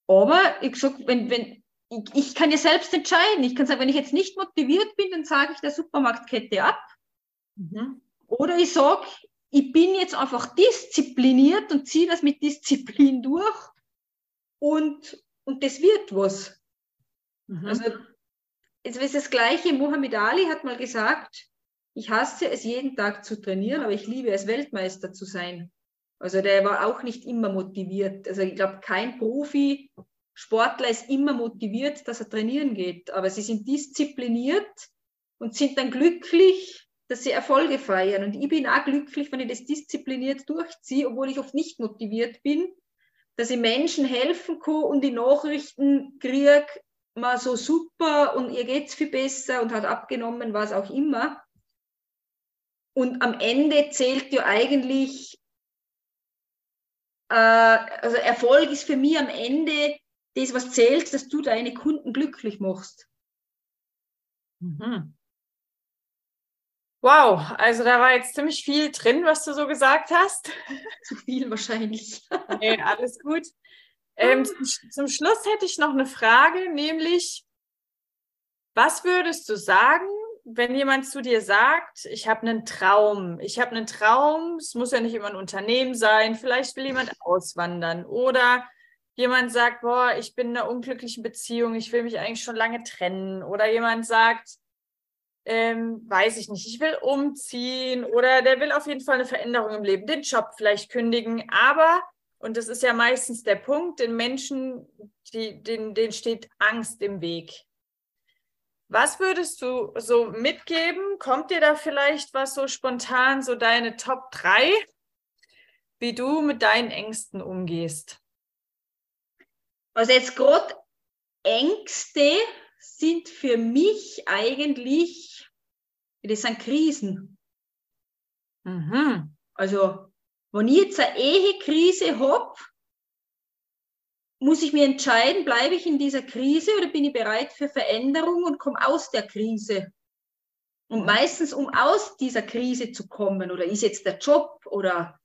[0.07, 3.43] Aber ich sag, wenn, wenn, ich, ich kann ja selbst entscheiden.
[3.43, 6.79] Ich kann sagen, wenn ich jetzt nicht motiviert bin, dann sage ich der Supermarktkette ab.
[7.55, 8.01] Mhm.
[8.27, 9.07] Oder ich sage,
[9.49, 13.72] ich bin jetzt einfach diszipliniert und ziehe das mit Disziplin durch
[14.63, 16.57] und, und das wird was.
[17.47, 17.65] Mhm.
[17.65, 17.83] Also
[18.83, 19.73] es ist das Gleiche.
[19.73, 21.49] Muhammad Ali hat mal gesagt,
[21.95, 25.69] ich hasse es jeden Tag zu trainieren, aber ich liebe es, Weltmeister zu sein.
[26.17, 28.25] Also der war auch nicht immer motiviert.
[28.29, 29.91] Also ich glaube, kein Profi,
[30.33, 33.11] Sportler ist immer motiviert, dass er trainieren geht.
[33.11, 34.71] Aber sie sind diszipliniert
[35.39, 38.23] und sind dann glücklich, dass sie Erfolge feiern.
[38.23, 42.41] Und ich bin auch glücklich, wenn ich das diszipliniert durchziehe, obwohl ich oft nicht motiviert
[42.43, 42.73] bin,
[43.35, 46.67] dass ich Menschen helfen kann und die Nachrichten kriege,
[47.15, 51.43] mal so super und ihr geht es viel besser und hat abgenommen, was auch immer.
[52.95, 55.39] Und am Ende zählt ja eigentlich,
[57.29, 59.97] äh, also Erfolg ist für mich am Ende
[60.35, 63.07] das, was zählt, dass du deine Kunden glücklich machst.
[64.59, 65.15] Mhm.
[67.03, 70.49] Wow, also da war jetzt ziemlich viel drin, was du so gesagt hast.
[71.03, 72.25] Zu viel wahrscheinlich.
[72.61, 73.45] nee, alles gut.
[74.15, 77.43] Ähm, zum, zum Schluss hätte ich noch eine Frage, nämlich,
[78.73, 80.07] was würdest du sagen,
[80.45, 84.91] wenn jemand zu dir sagt, ich habe einen Traum, ich habe einen Traum, es muss
[84.91, 88.65] ja nicht immer ein Unternehmen sein, vielleicht will jemand auswandern oder
[89.15, 92.81] jemand sagt, boah, ich bin in einer unglücklichen Beziehung, ich will mich eigentlich schon lange
[92.83, 94.62] trennen oder jemand sagt,
[95.45, 99.75] ähm, weiß ich nicht, ich will umziehen oder der will auf jeden Fall eine Veränderung
[99.75, 102.01] im Leben, den Job vielleicht kündigen, aber,
[102.37, 104.87] und das ist ja meistens der Punkt, den Menschen,
[105.33, 107.51] die, denen, denen steht Angst im Weg.
[108.89, 111.17] Was würdest du so mitgeben?
[111.17, 114.71] Kommt dir da vielleicht was so spontan, so deine Top 3,
[115.99, 118.19] wie du mit deinen Ängsten umgehst?
[119.95, 120.75] Also jetzt gerade
[121.43, 122.37] Ängste
[122.83, 125.49] sind für mich eigentlich,
[126.21, 127.37] das sind Krisen.
[128.65, 129.35] Mhm.
[129.53, 130.11] Also,
[130.51, 132.59] wenn ich jetzt eine Ehekrise habe,
[134.39, 138.43] muss ich mir entscheiden, bleibe ich in dieser Krise oder bin ich bereit für Veränderung
[138.43, 139.93] und komme aus der Krise?
[140.89, 145.17] Und meistens, um aus dieser Krise zu kommen, oder ist jetzt der Job oder,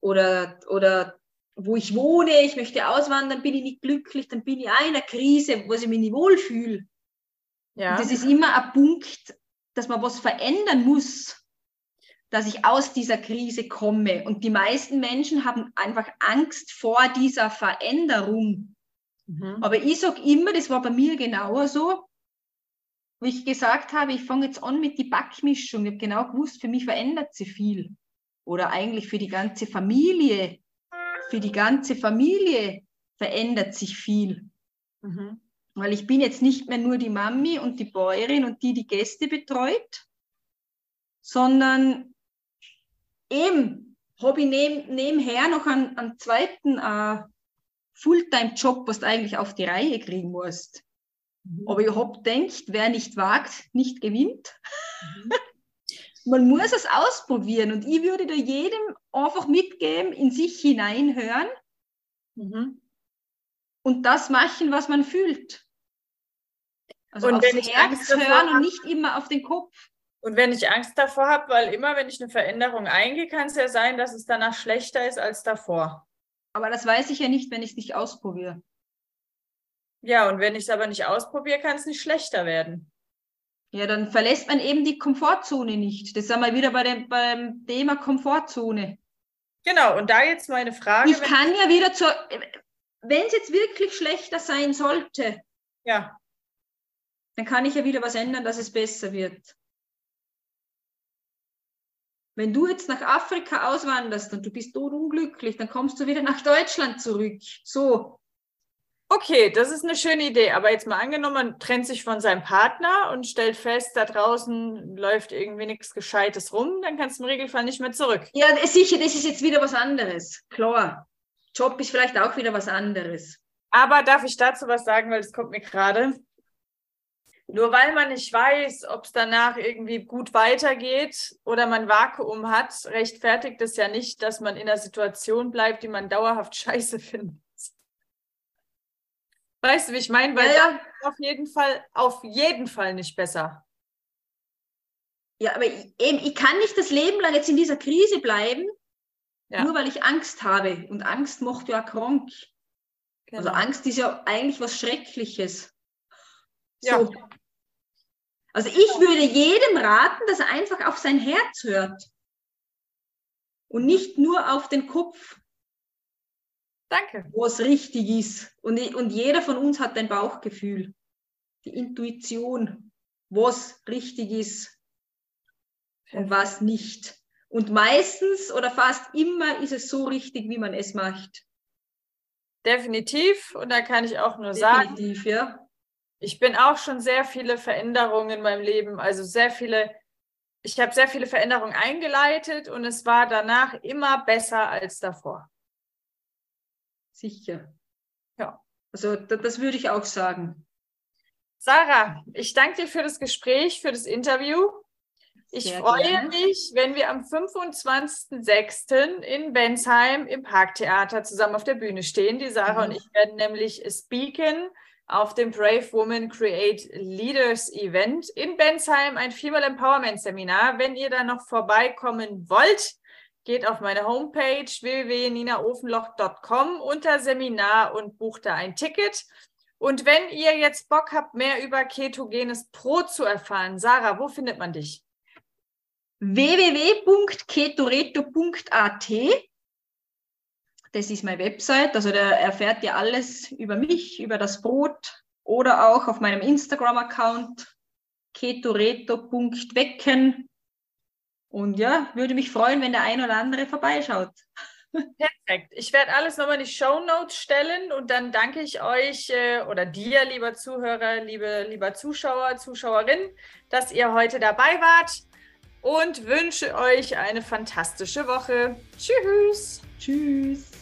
[0.00, 1.18] oder, oder
[1.54, 5.02] wo ich wohne, ich möchte auswandern, bin ich nicht glücklich, dann bin ich in einer
[5.02, 6.86] Krise, wo ich mich nicht wohlfühle.
[7.74, 7.96] Ja.
[7.96, 9.34] Das ist immer ein Punkt,
[9.74, 11.42] dass man was verändern muss,
[12.30, 14.24] dass ich aus dieser Krise komme.
[14.24, 18.74] Und die meisten Menschen haben einfach Angst vor dieser Veränderung.
[19.26, 19.58] Mhm.
[19.60, 22.04] Aber ich sage immer, das war bei mir genauer so,
[23.20, 25.84] wo ich gesagt habe, ich fange jetzt an mit die Backmischung.
[25.84, 27.96] Ich habe genau gewusst, für mich verändert sie viel.
[28.44, 30.58] Oder eigentlich für die ganze Familie.
[31.30, 32.82] Für die ganze Familie
[33.18, 34.50] verändert sich viel.
[35.02, 35.40] Mhm.
[35.74, 38.86] Weil ich bin jetzt nicht mehr nur die Mami und die Bäuerin und die, die
[38.86, 40.06] Gäste betreut,
[41.22, 42.14] sondern
[43.30, 47.22] eben habe ich neben, nebenher noch einen, einen zweiten äh,
[47.94, 50.84] Fulltime-Job, was du eigentlich auf die Reihe kriegen musst.
[51.44, 51.68] Mhm.
[51.68, 54.54] Aber ich habe gedacht, wer nicht wagt, nicht gewinnt.
[55.16, 55.32] Mhm.
[56.24, 61.48] Man muss es ausprobieren und ich würde da jedem einfach mitgeben, in sich hineinhören
[62.36, 62.80] mhm.
[63.82, 65.66] Und das machen, was man fühlt.
[67.10, 69.90] Also und aufs Herz hören und nicht immer auf den Kopf.
[70.20, 73.56] Und wenn ich Angst davor habe, weil immer, wenn ich eine Veränderung eingehe, kann es
[73.56, 76.06] ja sein, dass es danach schlechter ist als davor.
[76.52, 78.62] Aber das weiß ich ja nicht, wenn ich es nicht ausprobiere.
[80.00, 82.90] Ja, und wenn ich es aber nicht ausprobiere, kann es nicht schlechter werden.
[83.72, 86.16] Ja, dann verlässt man eben die Komfortzone nicht.
[86.16, 88.98] Das sind wir wieder bei dem, beim Thema Komfortzone.
[89.64, 91.10] Genau, und da jetzt meine Frage.
[91.10, 92.12] Ich kann ja wieder zur,
[93.02, 95.40] wenn es jetzt wirklich schlechter sein sollte,
[95.84, 96.16] ja.
[97.36, 99.56] dann kann ich ja wieder was ändern, dass es besser wird.
[102.34, 106.22] Wenn du jetzt nach Afrika auswanderst und du bist dort unglücklich, dann kommst du wieder
[106.22, 107.42] nach Deutschland zurück.
[107.62, 108.18] So.
[109.10, 110.52] Okay, das ist eine schöne Idee.
[110.52, 114.96] Aber jetzt mal angenommen, man trennt sich von seinem Partner und stellt fest, da draußen
[114.96, 118.22] läuft irgendwie nichts Gescheites rum, dann kannst du im Regelfall nicht mehr zurück.
[118.32, 120.42] Ja, sicher, das ist jetzt wieder was anderes.
[120.48, 121.06] Klar.
[121.54, 123.38] Job ist vielleicht auch wieder was anderes.
[123.70, 126.14] Aber darf ich dazu was sagen, weil das kommt mir gerade.
[127.48, 132.72] Nur weil man nicht weiß, ob es danach irgendwie gut weitergeht oder man Vakuum hat,
[132.86, 137.36] rechtfertigt es ja nicht, dass man in einer Situation bleibt, die man dauerhaft scheiße findet.
[139.60, 140.34] Weißt du, wie ich meine?
[140.36, 140.80] Weil ja, ja.
[141.02, 143.64] auf jeden Fall, auf jeden Fall nicht besser.
[145.38, 148.66] Ja, aber ich, eben, ich kann nicht das Leben lang jetzt in dieser Krise bleiben,
[149.52, 149.64] ja.
[149.64, 150.86] nur weil ich Angst habe.
[150.88, 152.30] Und Angst macht ja krank.
[152.30, 152.46] Also
[153.26, 153.38] genau.
[153.38, 155.72] Also Angst ist ja eigentlich was Schreckliches.
[156.80, 156.90] So.
[156.90, 157.28] Ja.
[158.54, 162.02] Also ich würde jedem raten, dass er einfach auf sein Herz hört
[163.68, 165.38] und nicht nur auf den Kopf.
[166.90, 167.26] Danke.
[167.32, 168.54] Wo es richtig ist.
[168.60, 170.94] Und, und jeder von uns hat ein Bauchgefühl,
[171.64, 172.92] die Intuition,
[173.30, 174.78] was richtig ist
[176.12, 177.21] und was nicht.
[177.52, 181.44] Und meistens oder fast immer ist es so richtig, wie man es macht.
[182.64, 183.54] Definitiv.
[183.54, 185.62] Und da kann ich auch nur Definitiv, sagen, Definitiv, ja
[186.22, 189.92] ich bin auch schon sehr viele Veränderungen in meinem Leben, also sehr viele,
[190.62, 195.50] ich habe sehr viele Veränderungen eingeleitet und es war danach immer besser als davor.
[197.10, 197.74] Sicher.
[198.38, 198.62] Ja.
[198.92, 200.64] Also das würde ich auch sagen.
[201.58, 204.70] Sarah, ich danke dir für das Gespräch, für das Interview.
[205.54, 206.30] Ich Sehr freue gerne.
[206.30, 209.20] mich, wenn wir am 25.06.
[209.20, 212.38] in Bensheim im Parktheater zusammen auf der Bühne stehen.
[212.38, 212.92] Die Sarah mhm.
[212.92, 214.70] und ich werden nämlich speaken
[215.06, 220.78] auf dem Brave Woman Create Leaders Event in Bensheim, ein Female Empowerment Seminar.
[220.78, 222.94] Wenn ihr da noch vorbeikommen wollt,
[223.44, 229.26] geht auf meine Homepage www.ninaofenloch.com unter Seminar und bucht da ein Ticket.
[229.76, 234.58] Und wenn ihr jetzt Bock habt, mehr über ketogenes Brot zu erfahren, Sarah, wo findet
[234.58, 235.01] man dich?
[236.22, 239.10] www.ketoreto.at
[240.92, 245.88] Das ist meine Website, also da erfährt ihr alles über mich, über das Brot oder
[245.88, 247.74] auch auf meinem Instagram-Account
[248.34, 250.48] ketoreto.wecken.
[251.48, 254.30] Und ja, würde mich freuen, wenn der ein oder andere vorbeischaut.
[254.92, 255.72] Perfekt.
[255.72, 259.62] Ich werde alles nochmal in die Show Notes stellen und dann danke ich euch äh,
[259.62, 263.34] oder dir, lieber Zuhörer, liebe, lieber Zuschauer, Zuschauerin,
[263.70, 265.10] dass ihr heute dabei wart
[265.82, 268.76] und wünsche euch eine fantastische Woche.
[268.96, 269.82] Tschüss.
[269.98, 270.81] Tschüss.